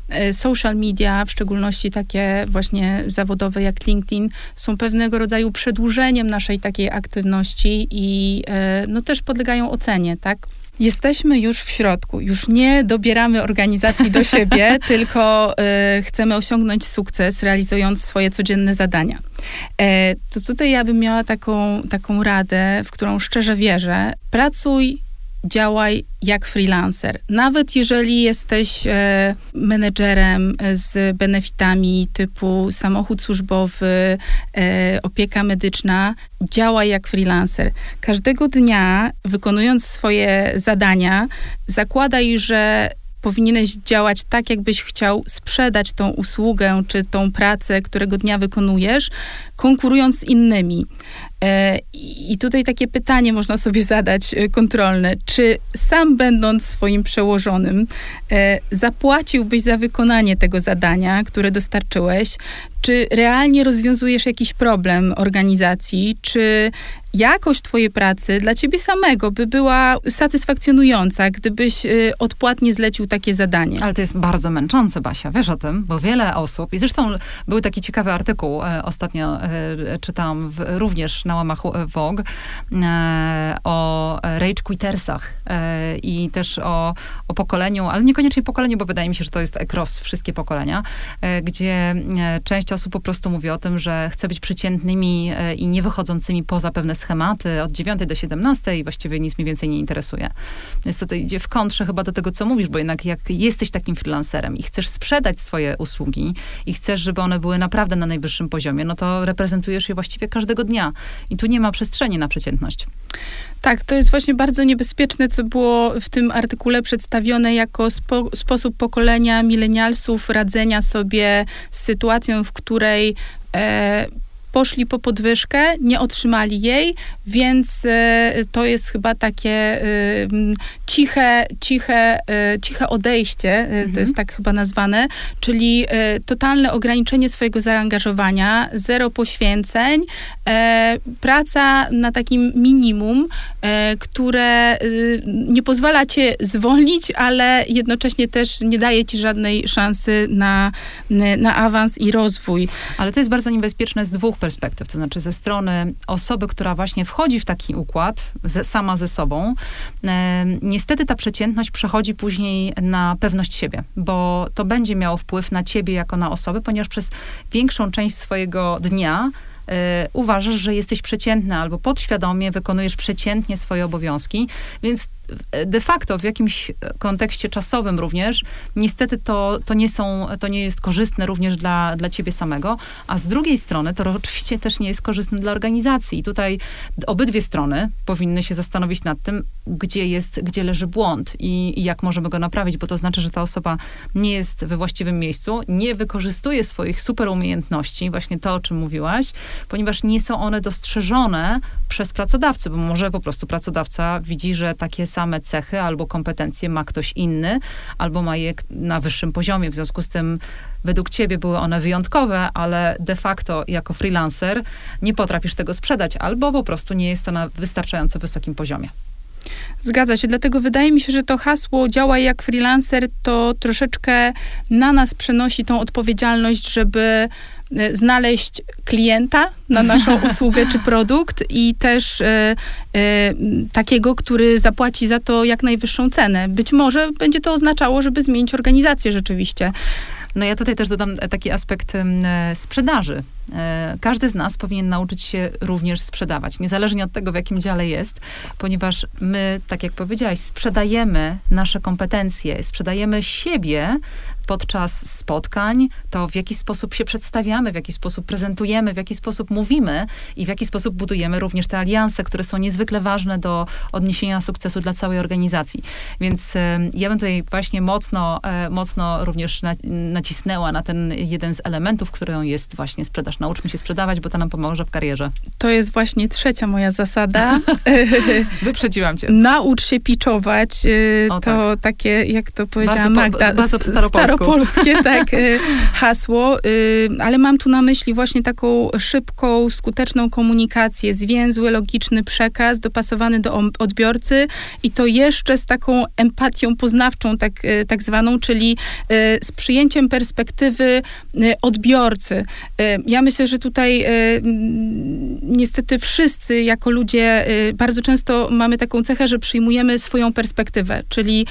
e, 0.09 0.33
social 0.33 0.77
media, 0.77 1.25
w 1.25 1.31
szczególności 1.31 1.90
takie 1.90 2.45
właśnie 2.49 3.05
zawodowe 3.07 3.62
jak 3.62 3.87
LinkedIn, 3.87 4.29
są 4.57 4.77
pewnego 4.77 5.19
rodzaju 5.19 5.53
przedłużeniem 5.53 6.31
naszej 6.31 6.61
takiej 6.61 6.90
aktywności 6.90 7.88
i 7.90 8.42
e, 8.47 8.85
no 8.88 9.03
też 9.03 9.23
podlegają 9.23 9.71
ocenie, 9.71 10.16
tak? 10.16 10.38
Jesteśmy 10.81 11.39
już 11.39 11.61
w 11.61 11.71
środku, 11.71 12.21
już 12.21 12.49
nie 12.49 12.85
dobieramy 12.85 13.43
organizacji 13.43 14.11
do 14.11 14.25
siebie, 14.25 14.79
tylko 14.89 15.55
y, 15.99 16.03
chcemy 16.03 16.37
osiągnąć 16.37 16.87
sukces, 16.87 17.43
realizując 17.43 18.05
swoje 18.05 18.31
codzienne 18.31 18.75
zadania. 18.75 19.19
E, 19.81 20.15
to 20.15 20.41
tutaj 20.41 20.71
ja 20.71 20.85
bym 20.85 20.99
miała 20.99 21.25
taką, 21.25 21.83
taką 21.91 22.23
radę, 22.23 22.83
w 22.85 22.91
którą 22.91 23.19
szczerze 23.19 23.57
wierzę. 23.57 24.12
Pracuj 24.31 25.06
działaj 25.47 26.05
jak 26.23 26.47
freelancer. 26.47 27.21
Nawet 27.29 27.77
jeżeli 27.77 28.23
jesteś 28.23 28.87
e, 28.87 29.35
menedżerem 29.55 30.57
z 30.73 31.17
benefitami 31.17 32.09
typu 32.13 32.69
samochód 32.71 33.23
służbowy, 33.23 34.19
e, 34.57 34.99
opieka 35.03 35.45
medyczna, 35.45 36.15
działaj 36.53 36.89
jak 36.89 37.09
freelancer. 37.09 37.71
Każdego 38.01 38.49
dnia, 38.49 39.11
wykonując 39.25 39.87
swoje 39.87 40.53
zadania, 40.57 41.27
zakładaj, 41.67 42.39
że 42.39 42.91
powinieneś 43.27 43.75
działać 43.75 44.25
tak, 44.25 44.51
jakbyś 44.51 44.83
chciał 44.83 45.23
sprzedać 45.27 45.93
tą 45.93 46.11
usługę 46.11 46.83
czy 46.89 47.05
tą 47.05 47.33
pracę, 47.33 47.83
którego 47.83 48.19
dnia 48.19 48.39
wykonujesz, 48.39 49.11
konkurując 49.57 50.19
z 50.19 50.25
innymi. 50.25 50.87
E, 51.44 51.79
I 52.31 52.38
tutaj 52.38 52.64
takie 52.64 52.88
pytanie 52.88 53.33
można 53.33 53.57
sobie 53.57 53.85
zadać 53.85 54.35
e, 54.35 54.49
kontrolne. 54.49 55.14
Czy 55.25 55.59
sam 55.77 56.16
będąc 56.16 56.66
swoim 56.66 57.03
przełożonym, 57.03 57.87
e, 58.33 58.59
zapłaciłbyś 58.70 59.62
za 59.62 59.77
wykonanie 59.77 60.37
tego 60.37 60.61
zadania, 60.61 61.25
które 61.25 61.51
dostarczyłeś? 61.51 62.37
Czy 62.81 63.07
realnie 63.11 63.64
rozwiązujesz 63.64 64.27
jakiś 64.27 64.53
problem 64.53 65.14
organizacji? 65.16 66.18
Czy 66.22 66.70
jakość 67.14 67.62
twojej 67.62 67.90
pracy 67.90 68.40
dla 68.40 68.55
ciebie 68.55 68.79
samego 68.79 69.31
by 69.31 69.46
była 69.46 69.96
satysfakcjonująca, 70.09 71.31
gdybyś 71.31 71.87
odpłatnie 72.18 72.75
zlecił 72.75 73.07
takie 73.07 73.35
zadanie. 73.35 73.79
Ale 73.83 73.94
to 73.94 74.01
jest 74.01 74.16
bardzo 74.16 74.51
męczące, 74.51 75.01
Basia, 75.01 75.31
wiesz 75.31 75.49
o 75.49 75.57
tym, 75.57 75.85
bo 75.85 76.01
wiele 76.01 76.35
osób, 76.35 76.72
i 76.72 76.79
zresztą 76.79 77.11
był 77.49 77.61
taki 77.61 77.81
ciekawy 77.81 78.12
artykuł, 78.12 78.61
ostatnio 78.83 79.38
czytałam 80.01 80.51
w, 80.51 80.64
również 80.68 81.25
na 81.27 81.35
łamach 81.35 81.62
Vogue, 81.87 82.23
e, 82.73 83.57
o 83.65 84.19
rage 84.23 84.62
quittersach 84.62 85.33
e, 85.47 85.97
i 85.99 86.31
też 86.31 86.59
o, 86.59 86.95
o 87.29 87.35
pokoleniu, 87.35 87.85
ale 87.85 88.05
niekoniecznie 88.05 88.43
pokoleniu, 88.43 88.77
bo 88.77 88.85
wydaje 88.85 89.09
mi 89.09 89.15
się, 89.15 89.25
że 89.25 89.31
to 89.31 89.41
jest 89.41 89.59
cross, 89.73 90.01
wszystkie 90.01 90.33
pokolenia, 90.33 90.83
e, 91.21 91.43
gdzie 91.43 91.95
część 92.45 92.73
osób 92.73 92.93
po 92.93 93.01
prostu 93.01 93.31
mówi 93.31 93.51
o 93.51 93.59
tym, 93.59 93.79
że 93.79 94.11
chce 94.12 94.29
być 94.29 94.41
przeciętnymi 94.41 95.33
i 95.57 95.67
nie 95.69 95.83
wychodzącymi 95.83 96.43
poza 96.43 96.71
pewne 96.71 96.95
schematy 96.95 97.62
od 97.62 97.73
9 97.73 98.07
do 98.07 98.15
17 98.15 98.79
i 98.79 98.83
właściwie 98.83 99.21
nic 99.21 99.39
mi 99.39 99.45
więcej 99.45 99.69
nie 99.69 99.79
interesuje. 99.79 100.31
Niestety 100.87 101.19
idzie 101.19 101.39
w 101.39 101.49
kontrze 101.49 101.87
chyba 101.87 102.03
do 102.03 102.12
tego, 102.12 102.31
co 102.31 102.47
mówisz, 102.47 102.69
bo 102.69 102.79
jednak 102.79 103.05
jak 103.05 103.31
jesteś 103.31 103.71
takim 103.71 103.97
freelancerem 103.97 104.57
i 104.57 104.62
chcesz 104.62 104.89
sprzedać 104.89 105.41
swoje 105.41 105.77
usługi 105.79 106.35
i 106.67 106.75
chcesz, 106.75 107.01
żeby 107.01 107.21
one 107.21 107.39
były 107.39 107.59
naprawdę 107.59 107.97
na 107.97 108.07
najwyższym 108.07 108.49
poziomie, 108.49 108.85
no 108.85 108.95
to 108.95 109.25
reprezentujesz 109.25 109.89
je 109.89 109.95
właściwie 109.95 110.29
każdego 110.29 110.65
dnia. 110.65 110.93
I 111.31 111.37
tu 111.37 111.46
nie 111.46 111.61
ma 111.61 111.72
przestrzeni 111.72 112.18
na 112.18 112.29
przeciętność. 112.29 112.87
Tak, 113.61 113.85
to 113.85 113.94
jest 113.94 114.11
właśnie 114.11 114.35
bardzo 114.35 114.64
niebezpieczne, 114.64 115.29
co 115.29 115.44
było 115.44 116.00
w 116.00 116.09
tym 116.09 116.31
artykule 116.31 116.83
przedstawione 116.83 117.55
jako 117.55 117.90
spo, 117.90 118.31
sposób 118.35 118.76
pokolenia 118.76 119.42
milenialsów 119.42 120.31
radzenia 120.31 120.83
sobie 120.83 121.44
z 121.70 121.81
sytuacją, 121.81 122.44
w 122.44 122.52
której 122.52 123.14
e, 123.57 124.07
poszli 124.57 124.87
po 124.87 124.99
podwyżkę, 124.99 125.75
nie 125.81 126.01
otrzymali 126.01 126.61
jej, 126.61 126.95
więc 127.27 127.85
e, 127.85 128.33
to 128.53 128.64
jest 128.64 128.87
chyba 128.87 129.14
takie 129.14 129.51
e, 129.51 129.87
ciche, 130.87 131.47
ciche, 131.61 132.19
e, 132.31 132.59
ciche 132.62 132.88
odejście, 132.88 133.59
mhm. 133.59 133.92
to 133.92 134.01
jest 134.01 134.16
tak 134.16 134.33
chyba 134.33 134.53
nazwane, 134.53 135.09
czyli 135.40 135.87
totalne 136.27 136.73
ograniczenie 136.73 137.29
swojego 137.29 137.61
zaangażowania, 137.61 138.69
zero 138.73 139.11
poświęceń, 139.11 140.03
praca 141.21 141.90
na 141.90 142.12
takim 142.12 142.53
minimum, 142.55 143.29
które 143.99 144.79
nie 145.27 145.62
pozwala 145.62 146.07
cię 146.07 146.35
zwolnić, 146.40 147.11
ale 147.11 147.64
jednocześnie 147.69 148.29
też 148.29 148.61
nie 148.61 148.79
daje 148.79 149.05
ci 149.05 149.19
żadnej 149.19 149.69
szansy 149.69 150.27
na, 150.31 150.73
na 151.38 151.57
awans 151.57 151.99
i 151.99 152.12
rozwój. 152.12 152.69
Ale 152.99 153.12
to 153.12 153.21
jest 153.21 153.31
bardzo 153.31 153.51
niebezpieczne 153.51 154.07
z 154.07 154.11
dwóch 154.11 154.37
perspektyw, 154.37 154.46
to 154.89 154.99
znaczy 154.99 155.21
ze 155.21 155.33
strony 155.33 155.93
osoby, 156.07 156.47
która 156.47 156.75
właśnie 156.75 157.05
wchodzi 157.05 157.41
w 157.41 157.45
taki 157.45 157.75
układ 157.75 158.33
ze, 158.45 158.65
sama 158.65 158.97
ze 158.97 159.09
sobą, 159.09 159.55
e, 160.05 160.45
niestety 160.63 161.07
ta 161.07 161.15
przeciętność 161.15 161.71
przechodzi 161.71 162.15
później 162.15 162.73
na 162.83 163.17
pewność 163.21 163.55
siebie, 163.55 163.83
bo 163.97 164.47
to 164.55 164.65
będzie 164.65 164.97
miało 164.97 165.17
wpływ 165.17 165.53
na 165.53 165.65
ciebie 165.65 165.95
jako 165.95 166.17
na 166.17 166.31
osobę, 166.31 166.61
ponieważ 166.61 166.89
przez 166.89 167.11
większą 167.53 167.91
część 167.91 168.17
swojego 168.17 168.79
dnia 168.81 169.31
e, 169.69 170.09
uważasz, 170.13 170.55
że 170.55 170.75
jesteś 170.75 171.03
przeciętny 171.03 171.57
albo 171.57 171.79
podświadomie 171.79 172.51
wykonujesz 172.51 172.97
przeciętnie 172.97 173.57
swoje 173.57 173.85
obowiązki, 173.85 174.49
więc 174.83 175.09
de 175.67 175.81
facto 175.81 176.19
w 176.19 176.23
jakimś 176.23 176.73
kontekście 176.99 177.49
czasowym 177.49 177.99
również, 177.99 178.45
niestety 178.77 179.19
to, 179.19 179.59
to, 179.65 179.75
nie 179.75 179.89
są, 179.89 180.27
to 180.41 180.49
nie 180.49 180.62
jest 180.62 180.81
korzystne 180.81 181.27
również 181.27 181.57
dla, 181.57 181.97
dla 181.97 182.11
ciebie 182.11 182.33
samego, 182.33 182.77
a 183.07 183.19
z 183.19 183.27
drugiej 183.27 183.59
strony 183.59 183.95
to 183.95 184.11
oczywiście 184.11 184.59
też 184.59 184.81
nie 184.81 184.89
jest 184.89 185.03
korzystne 185.03 185.39
dla 185.39 185.53
organizacji. 185.53 186.19
I 186.19 186.23
tutaj 186.23 186.59
obydwie 187.07 187.43
strony 187.43 187.91
powinny 188.07 188.43
się 188.43 188.55
zastanowić 188.55 189.05
nad 189.05 189.23
tym, 189.23 189.43
gdzie 189.67 190.07
jest, 190.07 190.41
gdzie 190.43 190.65
leży 190.65 190.87
błąd 190.87 191.37
i, 191.39 191.81
i 191.81 191.85
jak 191.85 192.03
możemy 192.03 192.29
go 192.29 192.39
naprawić, 192.39 192.77
bo 192.77 192.87
to 192.87 192.99
znaczy, 192.99 193.21
że 193.21 193.31
ta 193.31 193.43
osoba 193.43 193.77
nie 194.15 194.33
jest 194.33 194.65
we 194.65 194.77
właściwym 194.77 195.19
miejscu, 195.19 195.61
nie 195.69 195.95
wykorzystuje 195.95 196.65
swoich 196.65 197.01
super 197.01 197.29
umiejętności, 197.29 198.11
właśnie 198.11 198.39
to, 198.39 198.55
o 198.55 198.61
czym 198.61 198.77
mówiłaś, 198.77 199.33
ponieważ 199.69 200.03
nie 200.03 200.21
są 200.21 200.41
one 200.41 200.61
dostrzeżone 200.61 201.61
przez 201.89 202.12
pracodawcę, 202.12 202.71
bo 202.71 202.77
może 202.77 203.11
po 203.11 203.21
prostu 203.21 203.47
pracodawca 203.47 204.21
widzi, 204.21 204.55
że 204.55 204.75
takie 204.75 205.07
same 205.16 205.40
cechy 205.40 205.81
albo 205.81 206.07
kompetencje 206.07 206.68
ma 206.68 206.85
ktoś 206.85 207.12
inny, 207.16 207.61
albo 207.98 208.22
ma 208.22 208.37
je 208.37 208.55
na 208.70 209.00
wyższym 209.00 209.33
poziomie. 209.33 209.70
W 209.70 209.74
związku 209.74 210.02
z 210.02 210.09
tym 210.09 210.38
według 210.85 211.11
ciebie 211.11 211.38
były 211.38 211.59
one 211.59 211.81
wyjątkowe, 211.81 212.48
ale 212.55 212.96
de 213.00 213.16
facto 213.16 213.64
jako 213.68 213.94
freelancer 213.94 214.62
nie 215.02 215.14
potrafisz 215.14 215.55
tego 215.55 215.74
sprzedać, 215.74 216.16
albo 216.16 216.52
po 216.52 216.62
prostu 216.62 216.94
nie 216.94 217.09
jest 217.09 217.24
to 217.24 217.33
na 217.33 217.48
wystarczająco 217.48 218.18
wysokim 218.18 218.55
poziomie. 218.55 218.88
Zgadza 219.83 220.16
się, 220.16 220.29
dlatego 220.29 220.61
wydaje 220.61 220.92
mi 220.92 221.00
się, 221.00 221.12
że 221.12 221.22
to 221.22 221.38
hasło 221.38 221.88
działa 221.88 222.18
jak 222.18 222.42
freelancer, 222.42 223.09
to 223.22 223.55
troszeczkę 223.55 224.33
na 224.70 224.92
nas 224.92 225.14
przenosi 225.14 225.64
tą 225.64 225.81
odpowiedzialność, 225.81 226.72
żeby 226.72 227.29
znaleźć 227.92 228.62
klienta 228.85 229.50
na 229.68 229.83
naszą 229.83 230.20
usługę 230.26 230.66
czy 230.72 230.79
produkt 230.79 231.44
i 231.50 231.74
też 231.74 232.20
e, 232.20 232.57
e, 232.94 233.35
takiego, 233.72 234.14
który 234.14 234.59
zapłaci 234.61 235.09
za 235.09 235.18
to 235.18 235.44
jak 235.44 235.62
najwyższą 235.62 236.11
cenę. 236.11 236.48
Być 236.48 236.72
może 236.72 237.12
będzie 237.12 237.40
to 237.40 237.52
oznaczało, 237.52 238.02
żeby 238.02 238.22
zmienić 238.22 238.55
organizację 238.55 239.12
rzeczywiście. 239.12 239.72
No 240.37 240.44
ja 240.44 240.57
tutaj 240.57 240.74
też 240.74 240.88
dodam 240.88 241.16
taki 241.16 241.50
aspekt 241.50 241.92
sprzedaży. 242.55 243.22
Każdy 244.00 244.29
z 244.29 244.35
nas 244.35 244.57
powinien 244.57 244.88
nauczyć 244.88 245.22
się 245.22 245.50
również 245.61 246.00
sprzedawać, 246.00 246.59
niezależnie 246.59 247.05
od 247.05 247.12
tego, 247.12 247.33
w 247.33 247.35
jakim 247.35 247.61
dziale 247.61 247.88
jest, 247.88 248.20
ponieważ 248.59 249.07
my, 249.20 249.61
tak 249.68 249.83
jak 249.83 249.92
powiedziałaś, 249.92 250.38
sprzedajemy 250.38 251.37
nasze 251.50 251.81
kompetencje, 251.81 252.64
sprzedajemy 252.64 253.22
siebie 253.22 253.98
podczas 254.47 255.11
spotkań, 255.11 255.89
to 256.11 256.29
w 256.29 256.35
jaki 256.35 256.55
sposób 256.55 256.95
się 256.95 257.05
przedstawiamy, 257.05 257.73
w 257.73 257.75
jaki 257.75 257.93
sposób 257.93 258.27
prezentujemy, 258.27 258.95
w 258.95 258.97
jaki 258.97 259.15
sposób 259.15 259.51
mówimy 259.51 260.07
i 260.37 260.45
w 260.45 260.49
jaki 260.49 260.67
sposób 260.67 260.95
budujemy 260.95 261.41
również 261.41 261.67
te 261.67 261.79
alianse, 261.79 262.25
które 262.25 262.45
są 262.45 262.59
niezwykle 262.59 263.01
ważne 263.01 263.39
do 263.39 263.67
odniesienia 263.93 264.41
sukcesu 264.41 264.81
dla 264.81 264.95
całej 264.95 265.19
organizacji. 265.19 265.83
Więc 266.21 266.57
e, 266.57 266.81
ja 266.95 267.09
bym 267.09 267.19
tutaj 267.19 267.43
właśnie 267.51 267.81
mocno, 267.81 268.41
e, 268.43 268.71
mocno 268.71 269.25
również 269.25 269.63
na, 269.63 269.75
nacisnęła 270.13 270.73
na 270.73 270.83
ten 270.83 271.13
jeden 271.17 271.55
z 271.55 271.61
elementów, 271.65 272.11
którą 272.11 272.43
jest 272.43 272.77
właśnie 272.77 273.05
sprzedaż. 273.05 273.39
Nauczmy 273.39 273.71
się 273.71 273.79
sprzedawać, 273.79 274.21
bo 274.21 274.31
to 274.31 274.39
nam 274.39 274.51
pomoże 274.51 274.85
w 274.85 274.91
karierze. 274.91 275.31
To 275.59 275.69
jest 275.69 275.93
właśnie 275.93 276.29
trzecia 276.29 276.67
moja 276.67 276.91
zasada. 276.91 277.61
Wyprzedziłam 278.63 279.19
cię. 279.19 279.27
Naucz 279.31 279.85
się 279.85 280.01
piczować. 280.01 280.71
E, 280.87 281.35
o, 281.35 281.41
to 281.41 281.71
tak. 281.71 281.81
takie, 281.81 282.25
jak 282.25 282.53
to 282.53 282.67
powiedziała 282.67 282.97
bardzo, 282.97 283.11
Magda, 283.11 283.55
bardzo 283.55 283.79
staropolsku 283.79 284.36
polskie 284.53 285.03
tak, 285.03 285.35
y, 285.35 285.59
hasło, 285.92 286.59
y, 286.66 287.09
ale 287.18 287.38
mam 287.38 287.59
tu 287.59 287.70
na 287.70 287.83
myśli 287.83 288.14
właśnie 288.14 288.42
taką 288.42 288.90
szybką, 288.99 289.70
skuteczną 289.70 290.31
komunikację, 290.31 291.14
zwięzły, 291.14 291.70
logiczny 291.70 292.25
przekaz 292.25 292.81
dopasowany 292.81 293.40
do 293.40 293.62
odbiorcy 293.79 294.46
i 294.83 294.90
to 294.90 295.07
jeszcze 295.07 295.59
z 295.59 295.66
taką 295.66 296.05
empatią 296.16 296.77
poznawczą, 296.77 297.38
tak, 297.38 297.64
y, 297.64 297.85
tak 297.88 298.03
zwaną, 298.03 298.40
czyli 298.40 298.77
z 299.42 299.53
przyjęciem 299.53 300.09
perspektywy 300.09 301.03
odbiorcy. 301.62 302.44
Ja 303.07 303.22
myślę, 303.22 303.46
że 303.46 303.59
tutaj 303.59 304.07
niestety 305.42 305.99
wszyscy 305.99 306.62
jako 306.62 306.90
ludzie 306.90 307.46
bardzo 307.75 308.03
często 308.03 308.49
mamy 308.51 308.79
taką 308.79 309.03
cechę, 309.03 309.29
że 309.29 309.38
przyjmujemy 309.38 309.99
swoją 309.99 310.33
perspektywę, 310.33 311.03
czyli 311.09 311.46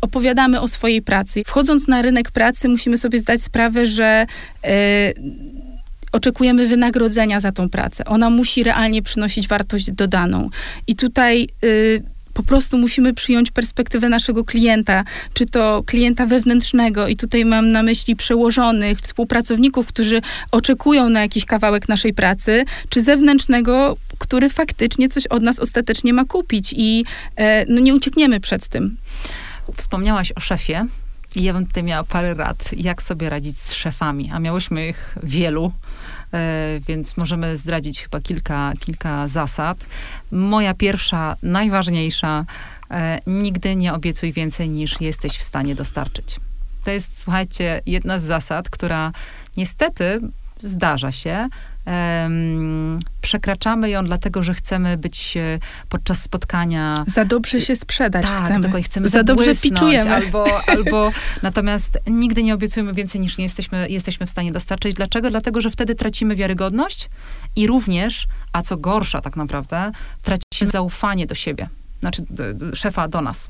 opowiadamy 0.00 0.60
o 0.60 0.68
swojej 0.68 1.02
pracy. 1.02 1.42
Wchodząc 1.46 1.88
na 1.88 2.02
rynek, 2.02 2.09
rynek 2.10 2.30
pracy 2.30 2.68
musimy 2.68 2.98
sobie 2.98 3.18
zdać 3.18 3.42
sprawę, 3.42 3.86
że 3.86 4.26
e, 4.64 5.12
oczekujemy 6.12 6.68
wynagrodzenia 6.68 7.40
za 7.40 7.52
tą 7.52 7.68
pracę. 7.68 8.04
Ona 8.04 8.30
musi 8.30 8.64
realnie 8.64 9.02
przynosić 9.02 9.48
wartość 9.48 9.90
dodaną. 9.90 10.50
I 10.86 10.96
tutaj 10.96 11.48
y, 11.64 12.02
po 12.34 12.42
prostu 12.42 12.78
musimy 12.78 13.14
przyjąć 13.14 13.50
perspektywę 13.50 14.08
naszego 14.08 14.44
klienta, 14.44 15.04
czy 15.34 15.46
to 15.46 15.82
klienta 15.86 16.26
wewnętrznego, 16.26 17.08
i 17.08 17.16
tutaj 17.16 17.44
mam 17.44 17.72
na 17.72 17.82
myśli 17.82 18.16
przełożonych, 18.16 18.98
współpracowników, 18.98 19.86
którzy 19.86 20.20
oczekują 20.50 21.08
na 21.08 21.20
jakiś 21.20 21.44
kawałek 21.44 21.88
naszej 21.88 22.14
pracy, 22.14 22.64
czy 22.88 23.00
zewnętrznego, 23.00 23.96
który 24.18 24.48
faktycznie 24.50 25.08
coś 25.08 25.26
od 25.26 25.42
nas 25.42 25.58
ostatecznie 25.58 26.12
ma 26.12 26.24
kupić 26.24 26.74
i 26.76 27.04
e, 27.36 27.64
no, 27.68 27.80
nie 27.80 27.94
uciekniemy 27.94 28.40
przed 28.40 28.68
tym. 28.68 28.96
Wspomniałaś 29.76 30.32
o 30.36 30.40
szefie. 30.40 30.86
I 31.36 31.42
ja 31.42 31.52
bym 31.52 31.66
tutaj 31.66 31.82
miała 31.82 32.04
parę 32.04 32.34
rad, 32.34 32.70
jak 32.76 33.02
sobie 33.02 33.30
radzić 33.30 33.58
z 33.58 33.72
szefami, 33.72 34.30
a 34.32 34.38
miałyśmy 34.38 34.88
ich 34.88 35.18
wielu, 35.22 35.72
e, 36.32 36.80
więc 36.88 37.16
możemy 37.16 37.56
zdradzić 37.56 38.02
chyba 38.02 38.20
kilka, 38.20 38.72
kilka 38.80 39.28
zasad. 39.28 39.86
Moja 40.32 40.74
pierwsza, 40.74 41.36
najważniejsza, 41.42 42.44
e, 42.90 43.20
nigdy 43.26 43.76
nie 43.76 43.94
obiecuj 43.94 44.32
więcej 44.32 44.68
niż 44.68 45.00
jesteś 45.00 45.36
w 45.36 45.42
stanie 45.42 45.74
dostarczyć. 45.74 46.40
To 46.84 46.90
jest, 46.90 47.18
słuchajcie, 47.18 47.82
jedna 47.86 48.18
z 48.18 48.22
zasad, 48.22 48.70
która 48.70 49.12
niestety 49.56 50.20
zdarza 50.58 51.12
się, 51.12 51.48
um, 51.90 52.98
przekraczamy 53.20 53.90
ją 53.90 54.04
dlatego, 54.04 54.42
że 54.42 54.54
chcemy 54.54 54.96
być 54.96 55.36
e, 55.36 55.58
podczas 55.88 56.22
spotkania... 56.22 57.04
Za 57.06 57.24
dobrze 57.24 57.60
się 57.60 57.76
sprzedać 57.76 58.26
tak, 58.26 58.44
chcemy. 58.44 58.82
Chcemy 58.82 59.08
Za 59.08 59.22
dobrze 59.22 59.54
piczujemy. 59.54 60.14
Albo, 60.14 60.46
albo 60.76 61.12
natomiast 61.42 61.98
nigdy 62.06 62.42
nie 62.42 62.54
obiecujemy 62.54 62.94
więcej 62.94 63.20
niż 63.20 63.38
nie 63.38 63.44
jesteśmy, 63.44 63.88
jesteśmy 63.88 64.26
w 64.26 64.30
stanie 64.30 64.52
dostarczyć. 64.52 64.94
Dlaczego? 64.94 65.30
Dlatego, 65.30 65.60
że 65.60 65.70
wtedy 65.70 65.94
tracimy 65.94 66.36
wiarygodność 66.36 67.08
i 67.56 67.66
również, 67.66 68.26
a 68.52 68.62
co 68.62 68.76
gorsza 68.76 69.20
tak 69.20 69.36
naprawdę, 69.36 69.92
tracimy 70.22 70.70
zaufanie 70.70 71.26
do 71.26 71.34
siebie 71.34 71.68
znaczy 72.00 72.22
szefa 72.74 73.08
do 73.08 73.20
nas. 73.20 73.48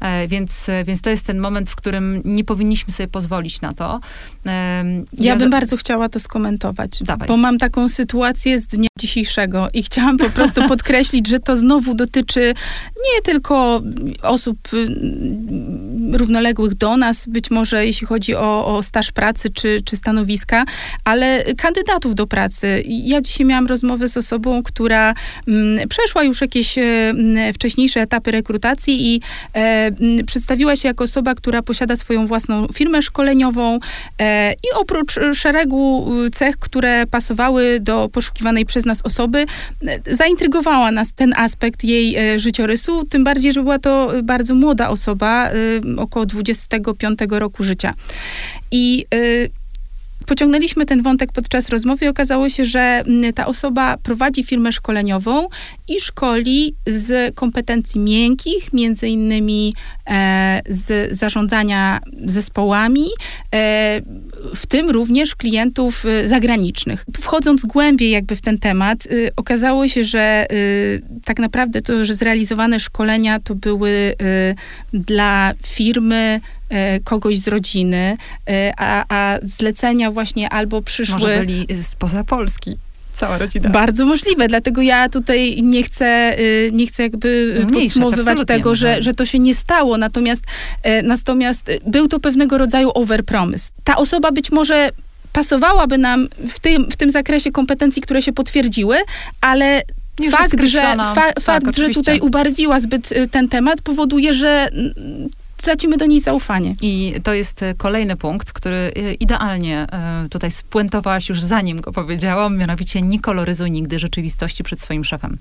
E, 0.00 0.28
więc, 0.28 0.66
więc 0.84 1.02
to 1.02 1.10
jest 1.10 1.26
ten 1.26 1.38
moment, 1.38 1.70
w 1.70 1.76
którym 1.76 2.22
nie 2.24 2.44
powinniśmy 2.44 2.92
sobie 2.92 3.08
pozwolić 3.08 3.60
na 3.60 3.72
to. 3.72 4.00
E, 4.46 4.50
ja, 4.94 5.04
ja 5.18 5.36
bym 5.36 5.50
bardzo 5.50 5.76
chciała 5.76 6.08
to 6.08 6.20
skomentować, 6.20 7.02
Dawaj. 7.02 7.28
bo 7.28 7.36
mam 7.36 7.58
taką 7.58 7.88
sytuację 7.88 8.60
z 8.60 8.66
dnia 8.66 8.88
dzisiejszego 8.98 9.68
i 9.72 9.82
chciałam 9.82 10.16
po 10.18 10.30
prostu 10.30 10.62
podkreślić, 10.68 11.28
że 11.28 11.40
to 11.40 11.56
znowu 11.56 11.94
dotyczy 11.94 12.54
nie 13.14 13.22
tylko 13.22 13.82
osób 14.22 14.58
y, 14.74 14.88
równoległych 16.18 16.74
do 16.74 16.96
nas, 16.96 17.26
być 17.28 17.50
może 17.50 17.86
jeśli 17.86 18.06
chodzi 18.06 18.34
o, 18.34 18.76
o 18.76 18.82
staż 18.82 19.12
pracy 19.12 19.50
czy, 19.50 19.80
czy 19.84 19.96
stanowiska, 19.96 20.64
ale 21.04 21.44
kandydatów 21.56 22.14
do 22.14 22.26
pracy. 22.26 22.82
Ja 22.86 23.20
dzisiaj 23.20 23.46
miałam 23.46 23.66
rozmowę 23.66 24.08
z 24.08 24.16
osobą, 24.16 24.62
która 24.62 25.08
m, 25.10 25.14
mm, 25.48 25.88
przeszła 25.88 26.22
już 26.22 26.40
jakieś 26.40 26.78
m, 26.78 26.84
mm, 27.10 27.54
wcześniejsze 27.54 27.89
wcześniejsze 27.90 28.00
etapy 28.00 28.30
rekrutacji 28.30 29.14
i 29.14 29.20
e, 29.54 29.90
przedstawiła 30.26 30.76
się 30.76 30.88
jako 30.88 31.04
osoba, 31.04 31.34
która 31.34 31.62
posiada 31.62 31.96
swoją 31.96 32.26
własną 32.26 32.66
firmę 32.68 33.02
szkoleniową 33.02 33.78
e, 34.18 34.52
i 34.52 34.68
oprócz 34.76 35.18
szeregu 35.34 36.06
cech, 36.32 36.56
które 36.56 37.06
pasowały 37.06 37.80
do 37.80 38.08
poszukiwanej 38.08 38.66
przez 38.66 38.84
nas 38.86 39.02
osoby, 39.02 39.46
e, 39.86 40.14
zaintrygowała 40.14 40.92
nas 40.92 41.12
ten 41.12 41.34
aspekt 41.36 41.84
jej 41.84 42.16
e, 42.16 42.38
życiorysu, 42.38 43.04
tym 43.04 43.24
bardziej, 43.24 43.52
że 43.52 43.62
była 43.62 43.78
to 43.78 44.12
bardzo 44.22 44.54
młoda 44.54 44.88
osoba, 44.88 45.48
e, 45.48 45.52
około 45.96 46.26
25 46.26 47.18
roku 47.30 47.64
życia. 47.64 47.94
I 48.70 49.06
pociągnęliśmy 50.30 50.86
ten 50.86 51.02
wątek 51.02 51.32
podczas 51.32 51.68
rozmowy 51.68 52.04
i 52.06 52.08
okazało 52.08 52.48
się, 52.48 52.64
że 52.64 52.80
mm, 52.80 53.32
ta 53.32 53.46
osoba 53.46 53.96
prowadzi 53.96 54.44
firmę 54.44 54.72
szkoleniową 54.72 55.48
i 55.88 56.00
szkoli 56.00 56.74
z 56.86 57.34
kompetencji 57.34 58.00
miękkich, 58.00 58.72
między 58.72 59.08
innymi 59.08 59.74
e, 60.06 60.62
z 60.68 61.18
zarządzania 61.18 62.00
zespołami, 62.26 63.06
e, 63.54 64.00
w 64.54 64.66
tym 64.66 64.90
również 64.90 65.34
klientów 65.34 66.04
e, 66.06 66.28
zagranicznych. 66.28 67.04
Wchodząc 67.20 67.62
głębiej 67.62 68.10
jakby 68.10 68.36
w 68.36 68.40
ten 68.40 68.58
temat, 68.58 69.06
y, 69.06 69.30
okazało 69.36 69.88
się, 69.88 70.04
że 70.04 70.46
y, 70.52 71.02
tak 71.24 71.38
naprawdę 71.38 71.82
to, 71.82 72.04
że 72.04 72.14
zrealizowane 72.14 72.80
szkolenia 72.80 73.40
to 73.40 73.54
były 73.54 73.90
y, 73.90 74.54
dla 74.92 75.52
firmy 75.66 76.40
kogoś 77.04 77.38
z 77.38 77.48
rodziny, 77.48 78.16
a, 78.76 79.04
a 79.08 79.38
zlecenia 79.42 80.10
właśnie 80.10 80.48
albo 80.48 80.82
przyszły... 80.82 81.14
Może 81.14 81.40
byli 81.40 81.66
spoza 81.82 82.24
Polski 82.24 82.76
cała 83.14 83.38
rodzina. 83.38 83.70
Bardzo 83.70 84.06
możliwe, 84.06 84.48
dlatego 84.48 84.82
ja 84.82 85.08
tutaj 85.08 85.62
nie 85.62 85.82
chcę, 85.82 86.38
y, 86.38 86.70
nie 86.72 86.86
chcę 86.86 87.02
jakby 87.02 87.54
Mniejszać, 87.54 87.94
podsumowywać 87.94 88.38
tego, 88.46 88.74
że, 88.74 89.02
że 89.02 89.14
to 89.14 89.26
się 89.26 89.38
nie 89.38 89.54
stało, 89.54 89.98
natomiast, 89.98 90.44
e, 90.82 91.02
natomiast 91.02 91.70
był 91.86 92.08
to 92.08 92.20
pewnego 92.20 92.58
rodzaju 92.58 92.90
overpromise. 92.94 93.70
Ta 93.84 93.96
osoba 93.96 94.32
być 94.32 94.52
może 94.52 94.90
pasowałaby 95.32 95.98
nam 95.98 96.28
w 96.48 96.60
tym, 96.60 96.90
w 96.90 96.96
tym 96.96 97.10
zakresie 97.10 97.50
kompetencji, 97.52 98.02
które 98.02 98.22
się 98.22 98.32
potwierdziły, 98.32 98.96
ale 99.40 99.82
fakt, 100.30 100.64
że, 100.64 100.82
fa, 100.82 101.14
tak, 101.14 101.40
fakt 101.40 101.76
że 101.76 101.88
tutaj 101.88 102.20
ubarwiła 102.20 102.80
zbyt 102.80 103.12
y, 103.12 103.28
ten 103.28 103.48
temat, 103.48 103.82
powoduje, 103.82 104.34
że 104.34 104.68
tracimy 105.62 105.96
do 105.96 106.06
niej 106.06 106.20
zaufanie. 106.20 106.74
I 106.82 107.14
to 107.22 107.34
jest 107.34 107.62
e, 107.62 107.74
kolejny 107.74 108.16
punkt, 108.16 108.52
który 108.52 108.76
e, 108.76 109.14
idealnie 109.14 109.86
e, 109.92 110.28
tutaj 110.30 110.50
spuentowałaś 110.50 111.28
już 111.28 111.42
zanim 111.42 111.80
go 111.80 111.92
powiedziałam, 111.92 112.56
mianowicie 112.56 113.02
nie 113.02 113.20
koloryzuj 113.20 113.70
nigdy 113.70 113.98
rzeczywistości 113.98 114.64
przed 114.64 114.80
swoim 114.80 115.04
szefem. 115.04 115.38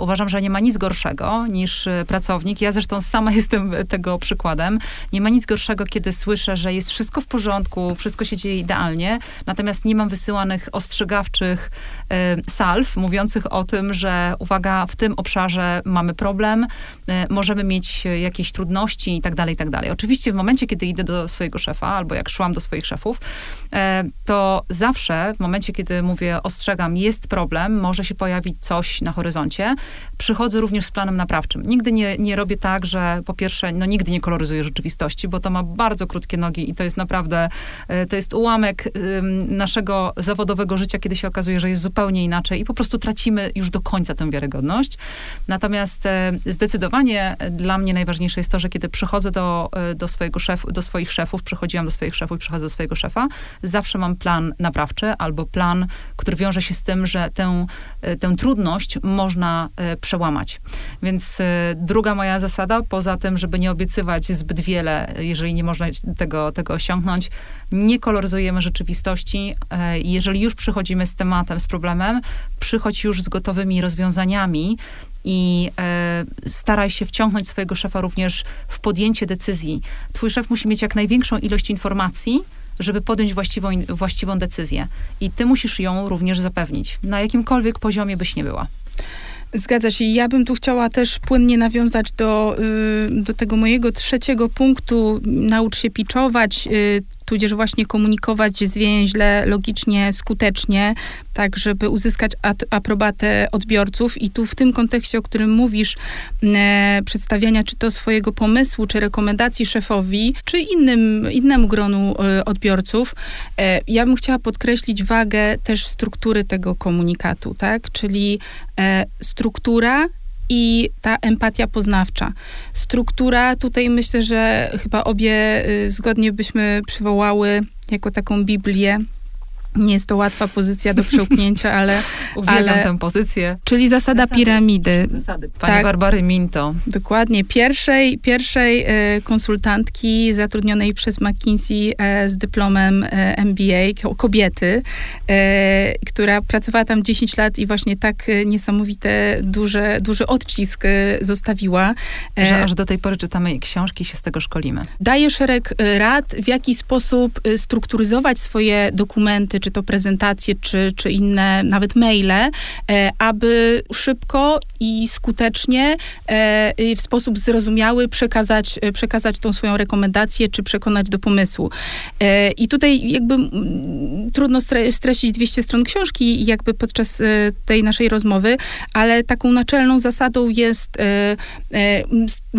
Uważam, 0.00 0.28
że 0.28 0.42
nie 0.42 0.50
ma 0.50 0.60
nic 0.60 0.76
gorszego 0.76 1.46
niż 1.46 1.88
pracownik. 2.06 2.60
Ja 2.60 2.72
zresztą 2.72 3.00
sama 3.00 3.32
jestem 3.40 3.72
tego 3.88 4.18
przykładem. 4.18 4.78
Nie 5.12 5.20
ma 5.20 5.28
nic 5.28 5.46
gorszego, 5.46 5.84
kiedy 5.84 6.12
słyszę, 6.12 6.56
że 6.56 6.74
jest 6.74 6.90
wszystko 6.90 7.20
w 7.20 7.26
porządku, 7.26 7.94
wszystko 7.94 8.24
się 8.24 8.36
dzieje 8.36 8.58
idealnie, 8.58 9.18
natomiast 9.46 9.84
nie 9.84 9.94
mam 9.94 10.08
wysyłanych 10.08 10.68
ostrzegawczych 10.72 11.70
salw 12.48 12.96
mówiących 12.96 13.52
o 13.52 13.64
tym, 13.64 13.94
że 13.94 14.34
uwaga, 14.38 14.86
w 14.86 14.96
tym 14.96 15.14
obszarze 15.16 15.82
mamy 15.84 16.14
problem, 16.14 16.66
możemy 17.30 17.64
mieć 17.64 18.04
jakieś 18.04 18.52
trudności, 18.52 19.15
i 19.16 19.22
tak 19.22 19.34
dalej, 19.34 19.54
i 19.54 19.56
tak 19.56 19.70
dalej. 19.70 19.90
Oczywiście 19.90 20.32
w 20.32 20.34
momencie, 20.34 20.66
kiedy 20.66 20.86
idę 20.86 21.04
do 21.04 21.28
swojego 21.28 21.58
szefa, 21.58 21.86
albo 21.86 22.14
jak 22.14 22.28
szłam 22.28 22.52
do 22.52 22.60
swoich 22.60 22.86
szefów, 22.86 23.20
to 24.24 24.62
zawsze 24.70 25.34
w 25.36 25.40
momencie, 25.40 25.72
kiedy 25.72 26.02
mówię, 26.02 26.42
ostrzegam, 26.42 26.96
jest 26.96 27.28
problem, 27.28 27.80
może 27.80 28.04
się 28.04 28.14
pojawić 28.14 28.60
coś 28.60 29.00
na 29.00 29.12
horyzoncie, 29.12 29.74
przychodzę 30.18 30.60
również 30.60 30.86
z 30.86 30.90
planem 30.90 31.16
naprawczym. 31.16 31.62
Nigdy 31.62 31.92
nie, 31.92 32.18
nie 32.18 32.36
robię 32.36 32.56
tak, 32.56 32.86
że 32.86 33.20
po 33.26 33.34
pierwsze, 33.34 33.72
no 33.72 33.86
nigdy 33.86 34.10
nie 34.10 34.20
koloryzuję 34.20 34.64
rzeczywistości, 34.64 35.28
bo 35.28 35.40
to 35.40 35.50
ma 35.50 35.62
bardzo 35.62 36.06
krótkie 36.06 36.36
nogi 36.36 36.70
i 36.70 36.74
to 36.74 36.84
jest 36.84 36.96
naprawdę, 36.96 37.48
e, 37.88 38.06
to 38.06 38.16
jest 38.16 38.34
ułamek 38.34 38.84
naszego 39.48 40.12
zawodowego 40.16 40.78
życia, 40.78 40.98
kiedy 40.98 41.16
się 41.16 41.28
okazuje, 41.28 41.60
że 41.60 41.68
jest 41.68 41.82
zupełnie 41.82 42.24
inaczej 42.24 42.60
i 42.60 42.64
po 42.64 42.74
prostu 42.74 42.98
tracimy 42.98 43.52
już 43.54 43.70
do 43.70 43.80
końca 43.80 44.14
tę 44.14 44.30
wiarygodność. 44.30 44.98
Natomiast 45.48 46.06
e, 46.06 46.32
zdecydowanie 46.46 47.36
dla 47.50 47.78
mnie 47.78 47.94
najważniejsze 47.94 48.40
jest 48.40 48.50
to, 48.50 48.58
że 48.58 48.68
kiedy 48.68 48.88
przychodzę 48.88 49.30
do, 49.30 49.68
e, 49.72 49.94
do, 49.94 50.08
swojego 50.08 50.40
do 50.68 50.82
swoich 50.82 51.12
szefów, 51.12 51.42
przychodziłam 51.42 51.86
do 51.86 51.90
swoich 51.90 52.16
szefów 52.16 52.36
i 52.36 52.40
przychodzę 52.40 52.64
do 52.64 52.70
swojego 52.70 52.96
szefa, 52.96 53.28
zawsze 53.62 53.98
mam 53.98 54.16
plan 54.16 54.54
naprawczy 54.58 55.12
albo 55.18 55.46
plan, 55.46 55.86
który 56.16 56.36
wiąże 56.36 56.62
się 56.62 56.74
z 56.74 56.82
tym, 56.82 57.06
że 57.06 57.30
tę, 57.34 57.66
e, 58.02 58.16
tę 58.16 58.36
trudność 58.36 58.98
można 59.02 59.68
e, 59.76 59.96
przełamać. 59.96 60.60
Więc 61.02 61.38
druga 61.74 62.14
moja 62.14 62.40
zasada, 62.40 62.80
poza 62.88 63.16
tym, 63.16 63.38
żeby 63.38 63.58
nie 63.58 63.70
obiecywać 63.70 64.26
zbyt 64.26 64.60
wiele, 64.60 65.14
jeżeli 65.18 65.54
nie 65.54 65.64
można 65.64 65.86
tego, 66.16 66.52
tego 66.52 66.74
osiągnąć, 66.74 67.30
nie 67.72 67.98
koloryzujemy 67.98 68.62
rzeczywistości. 68.62 69.54
Jeżeli 70.02 70.40
już 70.40 70.54
przychodzimy 70.54 71.06
z 71.06 71.14
tematem, 71.14 71.60
z 71.60 71.66
problemem, 71.66 72.20
przychodź 72.60 73.04
już 73.04 73.22
z 73.22 73.28
gotowymi 73.28 73.80
rozwiązaniami, 73.80 74.76
i 75.28 75.70
e, 75.78 76.24
staraj 76.46 76.90
się 76.90 77.06
wciągnąć 77.06 77.48
swojego 77.48 77.74
szefa 77.74 78.00
również 78.00 78.44
w 78.68 78.80
podjęcie 78.80 79.26
decyzji. 79.26 79.80
Twój 80.12 80.30
szef 80.30 80.50
musi 80.50 80.68
mieć 80.68 80.82
jak 80.82 80.94
największą 80.94 81.38
ilość 81.38 81.70
informacji, 81.70 82.40
żeby 82.78 83.00
podjąć 83.00 83.34
właściwą, 83.34 83.68
właściwą 83.88 84.38
decyzję. 84.38 84.86
I 85.20 85.30
ty 85.30 85.46
musisz 85.46 85.80
ją 85.80 86.08
również 86.08 86.40
zapewnić, 86.40 86.98
na 87.02 87.20
jakimkolwiek 87.20 87.78
poziomie 87.78 88.16
byś 88.16 88.36
nie 88.36 88.44
była. 88.44 88.66
Zgadza 89.54 89.90
się. 89.90 90.04
Ja 90.04 90.28
bym 90.28 90.44
tu 90.44 90.54
chciała 90.54 90.88
też 90.88 91.18
płynnie 91.18 91.58
nawiązać 91.58 92.12
do, 92.12 92.56
y, 92.58 93.22
do 93.22 93.34
tego 93.34 93.56
mojego 93.56 93.92
trzeciego 93.92 94.48
punktu. 94.48 95.20
Naucz 95.24 95.76
się 95.76 95.90
piczować, 95.90 96.68
y, 96.72 97.02
tudzież 97.26 97.54
właśnie 97.54 97.86
komunikować 97.86 98.58
zwięźle, 98.58 99.46
logicznie, 99.46 100.12
skutecznie, 100.12 100.94
tak 101.32 101.56
żeby 101.56 101.88
uzyskać 101.88 102.32
aprobatę 102.70 103.48
odbiorców. 103.52 104.22
I 104.22 104.30
tu 104.30 104.46
w 104.46 104.54
tym 104.54 104.72
kontekście, 104.72 105.18
o 105.18 105.22
którym 105.22 105.50
mówisz, 105.50 105.96
e, 106.42 107.00
przedstawiania 107.04 107.64
czy 107.64 107.76
to 107.76 107.90
swojego 107.90 108.32
pomysłu, 108.32 108.86
czy 108.86 109.00
rekomendacji 109.00 109.66
szefowi, 109.66 110.34
czy 110.44 110.58
innym, 110.58 111.32
innemu 111.32 111.68
gronu 111.68 112.14
e, 112.18 112.44
odbiorców, 112.44 113.14
e, 113.58 113.80
ja 113.88 114.06
bym 114.06 114.16
chciała 114.16 114.38
podkreślić 114.38 115.04
wagę 115.04 115.58
też 115.64 115.86
struktury 115.86 116.44
tego 116.44 116.74
komunikatu, 116.74 117.54
tak? 117.54 117.90
Czyli 117.92 118.38
e, 118.80 119.04
struktura 119.20 120.08
i 120.48 120.90
ta 121.00 121.16
empatia 121.22 121.66
poznawcza. 121.66 122.32
Struktura, 122.72 123.56
tutaj 123.56 123.90
myślę, 123.90 124.22
że 124.22 124.70
chyba 124.82 125.04
obie 125.04 125.64
y, 125.68 125.90
zgodnie 125.90 126.32
byśmy 126.32 126.80
przywołały 126.86 127.60
jako 127.90 128.10
taką 128.10 128.44
Biblię 128.44 128.98
nie 129.76 129.92
jest 129.92 130.06
to 130.06 130.16
łatwa 130.16 130.48
pozycja 130.48 130.94
do 130.94 131.04
przełknięcia, 131.04 131.72
ale... 131.72 132.02
Uwielbiam 132.36 132.74
ale, 132.74 132.82
tę 132.82 132.98
pozycję. 132.98 133.56
Czyli 133.64 133.88
zasada 133.88 134.22
zasady, 134.22 134.40
piramidy. 134.40 135.06
Zasady. 135.10 135.48
Pani 135.58 135.74
tak, 135.74 135.82
Barbary 135.82 136.22
Minto. 136.22 136.74
Dokładnie. 136.86 137.44
Pierwszej, 137.44 138.18
pierwszej 138.18 138.84
e, 138.86 139.20
konsultantki 139.20 140.34
zatrudnionej 140.34 140.94
przez 140.94 141.20
McKinsey 141.20 141.94
e, 141.98 142.28
z 142.28 142.36
dyplomem 142.36 143.04
e, 143.04 143.36
MBA, 143.44 144.14
kobiety, 144.16 144.82
e, 145.28 145.94
która 146.06 146.42
pracowała 146.42 146.84
tam 146.84 147.02
10 147.02 147.36
lat 147.36 147.58
i 147.58 147.66
właśnie 147.66 147.96
tak 147.96 148.28
e, 148.28 148.44
niesamowite, 148.44 149.38
duże, 149.42 149.98
duży 150.00 150.26
odcisk 150.26 150.84
e, 150.84 150.88
zostawiła. 151.20 151.94
Że 152.36 152.64
aż 152.64 152.74
do 152.74 152.84
tej 152.84 152.98
pory 152.98 153.16
czytamy 153.16 153.50
jej 153.50 153.60
książki 153.60 154.02
i 154.02 154.04
się 154.04 154.16
z 154.16 154.22
tego 154.22 154.40
szkolimy. 154.40 154.82
Daje 155.00 155.30
szereg 155.30 155.74
rad, 155.98 156.34
w 156.42 156.48
jaki 156.48 156.74
sposób 156.74 157.40
strukturyzować 157.56 158.38
swoje 158.38 158.90
dokumenty, 158.92 159.60
czy 159.66 159.70
to 159.70 159.82
prezentacje, 159.82 160.54
czy, 160.60 160.92
czy 160.96 161.10
inne, 161.10 161.62
nawet 161.62 161.96
maile, 161.96 162.30
e, 162.30 162.50
aby 163.18 163.82
szybko 163.92 164.60
i 164.80 165.08
skutecznie 165.08 165.96
e, 166.26 166.94
w 166.96 167.00
sposób 167.00 167.38
zrozumiały 167.38 168.08
przekazać, 168.08 168.78
e, 168.82 168.92
przekazać 168.92 169.38
tą 169.38 169.52
swoją 169.52 169.76
rekomendację, 169.76 170.48
czy 170.48 170.62
przekonać 170.62 171.08
do 171.08 171.18
pomysłu. 171.18 171.70
I 172.56 172.68
tutaj 172.68 173.10
jakby 173.10 173.36
trudno 174.32 174.60
streścić 174.90 175.32
200 175.32 175.62
stron 175.62 175.84
książki 175.84 176.44
jakby 176.44 176.74
podczas 176.74 177.22
tej 177.66 177.82
naszej 177.82 178.08
rozmowy, 178.08 178.56
ale 178.92 179.24
taką 179.24 179.52
naczelną 179.52 180.00
zasadą 180.00 180.48
jest 180.48 180.90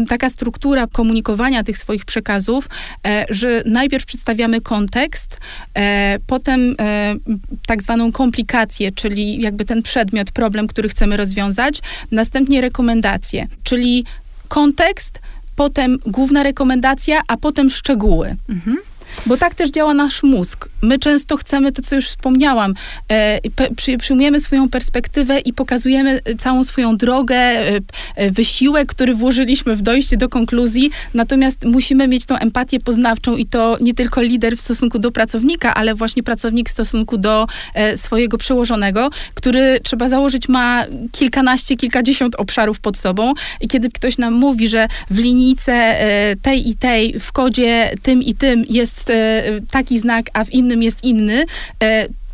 taka 0.08 0.30
struktura 0.30 0.88
komunikowania 0.88 1.64
tych 1.64 1.78
swoich 1.78 2.06
przekazów, 2.06 2.70
że 3.30 3.64
najpierw 3.66 4.06
przedstawiamy 4.06 4.62
kontekst, 4.62 5.38
potem 6.28 6.76
tak 7.66 7.84
zwaną 7.84 8.12
komplikację, 8.12 8.92
czyli 8.92 9.42
jakby 9.42 9.66
ten 9.66 9.82
przedmiot, 9.82 10.32
problem, 10.32 10.68
który 10.68 10.90
chcemy 10.90 11.18
rozwiązać, 11.18 11.82
następnie 12.12 12.62
rekomendacje, 12.62 13.48
czyli 13.64 14.06
kontekst, 14.48 15.20
potem 15.56 15.98
główna 16.06 16.44
rekomendacja, 16.44 17.22
a 17.28 17.38
potem 17.38 17.70
szczegóły. 17.70 18.36
Mhm. 18.50 18.78
Bo 19.26 19.38
tak 19.38 19.56
też 19.56 19.70
działa 19.70 19.94
nasz 19.94 20.24
mózg. 20.24 20.70
My 20.82 21.00
często 21.00 21.38
chcemy 21.38 21.72
to, 21.72 21.82
co 21.82 21.96
już 21.96 22.08
wspomniałam, 22.08 22.74
e, 23.12 23.40
przy, 23.76 23.98
przyjmujemy 23.98 24.40
swoją 24.40 24.70
perspektywę 24.70 25.40
i 25.40 25.54
pokazujemy 25.54 26.20
całą 26.40 26.64
swoją 26.64 26.98
drogę, 26.98 27.36
e, 27.36 27.80
e, 28.16 28.32
wysiłek, 28.32 28.88
który 28.88 29.16
włożyliśmy 29.16 29.76
w 29.76 29.82
dojście 29.82 30.18
do 30.18 30.30
konkluzji, 30.30 30.92
natomiast 31.14 31.66
musimy 31.66 32.08
mieć 32.08 32.26
tą 32.26 32.38
empatię 32.38 32.80
poznawczą 32.80 33.36
i 33.36 33.46
to 33.46 33.78
nie 33.82 33.94
tylko 33.94 34.22
lider 34.22 34.58
w 34.58 34.62
stosunku 34.62 35.00
do 35.00 35.12
pracownika, 35.12 35.74
ale 35.74 35.96
właśnie 35.96 36.24
pracownik 36.24 36.70
w 36.70 36.72
stosunku 36.72 37.18
do 37.18 37.48
e, 37.74 37.98
swojego 37.98 38.38
przełożonego, 38.38 39.10
który 39.34 39.80
trzeba 39.84 40.10
założyć 40.10 40.50
ma 40.50 40.86
kilkanaście, 41.12 41.78
kilkadziesiąt 41.78 42.36
obszarów 42.36 42.80
pod 42.80 42.98
sobą 42.98 43.34
i 43.62 43.68
kiedy 43.68 43.90
ktoś 43.90 44.18
nam 44.18 44.34
mówi, 44.34 44.68
że 44.68 44.88
w 45.10 45.18
linijce 45.20 45.74
e, 45.74 46.36
tej 46.36 46.70
i 46.70 46.76
tej 46.76 47.20
w 47.20 47.32
kodzie 47.32 47.92
tym 48.02 48.24
i 48.24 48.34
tym 48.34 48.66
jest 48.70 49.07
e, 49.10 49.44
taki 49.72 50.00
znak, 50.00 50.26
a 50.34 50.44
w 50.44 50.50
innym 50.50 50.84
jest 50.84 51.04
inny, 51.04 51.46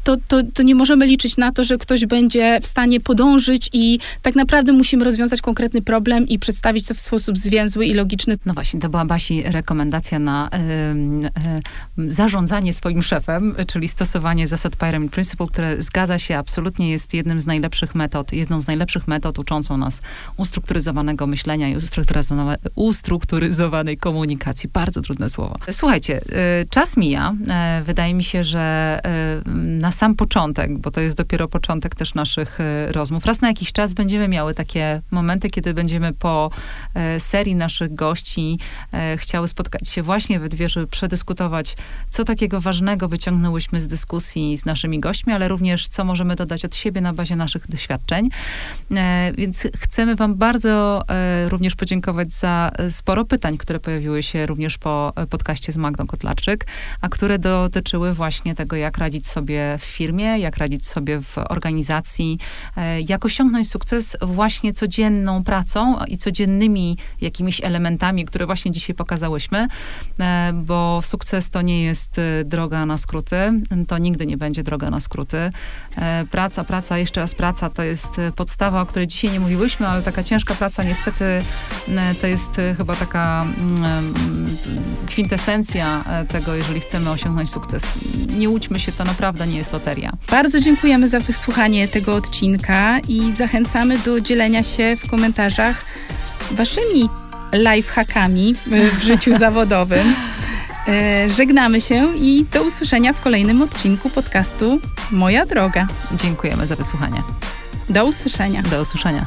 to, 0.03 0.17
to, 0.27 0.41
to 0.53 0.63
nie 0.63 0.75
możemy 0.75 1.07
liczyć 1.07 1.37
na 1.37 1.51
to, 1.51 1.63
że 1.63 1.77
ktoś 1.77 2.05
będzie 2.05 2.59
w 2.61 2.67
stanie 2.67 2.99
podążyć 2.99 3.69
i 3.73 3.99
tak 4.21 4.35
naprawdę 4.35 4.73
musimy 4.73 5.05
rozwiązać 5.05 5.41
konkretny 5.41 5.81
problem 5.81 6.27
i 6.27 6.39
przedstawić 6.39 6.87
to 6.87 6.93
w 6.93 6.99
sposób 6.99 7.37
zwięzły 7.37 7.85
i 7.85 7.93
logiczny. 7.93 8.37
No 8.45 8.53
właśnie, 8.53 8.79
to 8.79 8.89
była 8.89 9.05
Basi 9.05 9.43
rekomendacja 9.43 10.19
na 10.19 10.49
y, 11.97 12.01
y, 12.01 12.11
zarządzanie 12.11 12.73
swoim 12.73 13.01
szefem, 13.01 13.55
czyli 13.67 13.87
stosowanie 13.87 14.47
zasad 14.47 14.75
Pyramid 14.75 15.11
Principle, 15.11 15.47
które 15.47 15.81
zgadza 15.81 16.19
się, 16.19 16.37
absolutnie 16.37 16.91
jest 16.91 17.13
jednym 17.13 17.41
z 17.41 17.45
najlepszych 17.45 17.95
metod, 17.95 18.33
jedną 18.33 18.61
z 18.61 18.67
najlepszych 18.67 19.07
metod 19.07 19.39
uczącą 19.39 19.77
nas 19.77 20.01
ustrukturyzowanego 20.37 21.27
myślenia 21.27 21.69
i 21.69 21.75
ustrukturyzowanej 22.75 23.97
komunikacji. 23.97 24.69
Bardzo 24.73 25.01
trudne 25.01 25.29
słowo. 25.29 25.55
Słuchajcie, 25.71 26.21
y, 26.61 26.65
czas 26.69 26.97
mija. 26.97 27.35
Wydaje 27.85 28.13
mi 28.13 28.23
się, 28.23 28.43
że 28.43 28.99
na 29.55 29.91
sam 29.93 30.15
początek, 30.15 30.77
bo 30.77 30.91
to 30.91 31.01
jest 31.01 31.17
dopiero 31.17 31.47
początek 31.47 31.95
też 31.95 32.13
naszych 32.13 32.59
e, 32.59 32.91
rozmów. 32.91 33.25
Raz 33.25 33.41
na 33.41 33.47
jakiś 33.47 33.71
czas 33.71 33.93
będziemy 33.93 34.27
miały 34.27 34.53
takie 34.53 35.01
momenty, 35.11 35.49
kiedy 35.49 35.73
będziemy 35.73 36.13
po 36.13 36.51
e, 36.93 37.19
serii 37.19 37.55
naszych 37.55 37.95
gości 37.95 38.59
e, 38.93 39.17
chciały 39.17 39.47
spotkać 39.47 39.89
się 39.89 40.03
właśnie 40.03 40.39
we 40.39 40.49
dwie, 40.49 40.69
żeby 40.69 40.87
przedyskutować, 40.87 41.75
co 42.09 42.23
takiego 42.23 42.61
ważnego 42.61 43.09
wyciągnęłyśmy 43.09 43.81
z 43.81 43.87
dyskusji 43.87 44.57
z 44.57 44.65
naszymi 44.65 44.99
gośćmi, 44.99 45.33
ale 45.33 45.47
również 45.47 45.87
co 45.87 46.05
możemy 46.05 46.35
dodać 46.35 46.65
od 46.65 46.75
siebie 46.75 47.01
na 47.01 47.13
bazie 47.13 47.35
naszych 47.35 47.67
doświadczeń. 47.67 48.29
Więc 49.37 49.67
chcemy 49.77 50.15
wam 50.15 50.35
bardzo 50.35 51.03
również 51.47 51.75
podziękować 51.75 52.33
za 52.33 52.71
sporo 52.89 53.25
pytań, 53.25 53.57
które 53.57 53.79
pojawiły 53.79 54.23
się 54.23 54.45
również 54.45 54.77
po 54.77 55.13
podcaście 55.29 55.71
z 55.71 55.77
Magdą 55.77 56.07
Kotlarczyk, 56.07 56.65
a 57.01 57.09
które 57.09 57.39
dotyczyły 57.39 58.13
właśnie 58.13 58.55
tego, 58.55 58.75
jak 58.75 58.97
radzić 58.97 59.27
sobie 59.27 59.77
w 59.83 59.87
firmie, 59.87 60.39
jak 60.39 60.57
radzić 60.57 60.87
sobie 60.87 61.21
w 61.21 61.37
organizacji, 61.37 62.39
e, 62.77 63.01
jak 63.01 63.25
osiągnąć 63.25 63.69
sukces 63.69 64.17
właśnie 64.21 64.73
codzienną 64.73 65.43
pracą 65.43 66.03
i 66.07 66.17
codziennymi 66.17 66.97
jakimiś 67.21 67.61
elementami, 67.63 68.25
które 68.25 68.45
właśnie 68.45 68.71
dzisiaj 68.71 68.95
pokazałyśmy, 68.95 69.67
e, 70.19 70.51
bo 70.53 70.99
sukces 71.03 71.49
to 71.49 71.61
nie 71.61 71.83
jest 71.83 72.19
e, 72.19 72.43
droga 72.45 72.85
na 72.85 72.97
skróty, 72.97 73.35
to 73.87 73.97
nigdy 73.97 74.25
nie 74.25 74.37
będzie 74.37 74.63
droga 74.63 74.89
na 74.89 74.99
skróty. 74.99 75.51
Praca, 76.31 76.63
praca, 76.63 76.97
jeszcze 76.97 77.21
raz 77.21 77.35
praca 77.35 77.69
to 77.69 77.83
jest 77.83 78.21
podstawa, 78.35 78.81
o 78.81 78.85
której 78.85 79.07
dzisiaj 79.07 79.31
nie 79.31 79.39
mówiłyśmy, 79.39 79.87
ale 79.87 80.01
taka 80.01 80.23
ciężka 80.23 80.55
praca 80.55 80.83
niestety 80.83 81.23
to 82.21 82.27
jest 82.27 82.51
chyba 82.77 82.95
taka 82.95 83.45
mm, 83.57 84.15
kwintesencja 85.07 86.03
tego, 86.29 86.55
jeżeli 86.55 86.79
chcemy 86.79 87.09
osiągnąć 87.09 87.51
sukces. 87.51 87.83
Nie 88.37 88.49
łudźmy 88.49 88.79
się, 88.79 88.91
to 88.91 89.03
naprawdę 89.03 89.47
nie 89.47 89.57
jest 89.57 89.72
loteria. 89.73 90.11
Bardzo 90.31 90.59
dziękujemy 90.59 91.09
za 91.09 91.19
wysłuchanie 91.19 91.87
tego 91.87 92.15
odcinka 92.15 92.99
i 93.07 93.31
zachęcamy 93.31 93.97
do 93.99 94.21
dzielenia 94.21 94.63
się 94.63 94.95
w 94.97 95.09
komentarzach 95.09 95.85
waszymi 96.51 97.09
lifehackami 97.53 98.55
w 98.99 99.03
życiu 99.03 99.37
zawodowym. 99.39 100.13
E, 100.87 101.29
żegnamy 101.29 101.81
się 101.81 102.15
i 102.15 102.45
do 102.51 102.63
usłyszenia 102.63 103.13
w 103.13 103.21
kolejnym 103.21 103.61
odcinku 103.61 104.09
podcastu 104.09 104.79
Moja 105.11 105.45
Droga. 105.45 105.87
Dziękujemy 106.11 106.67
za 106.67 106.75
wysłuchanie. 106.75 107.23
Do 107.89 108.05
usłyszenia. 108.05 108.61
Do 108.61 108.81
usłyszenia. 108.81 109.25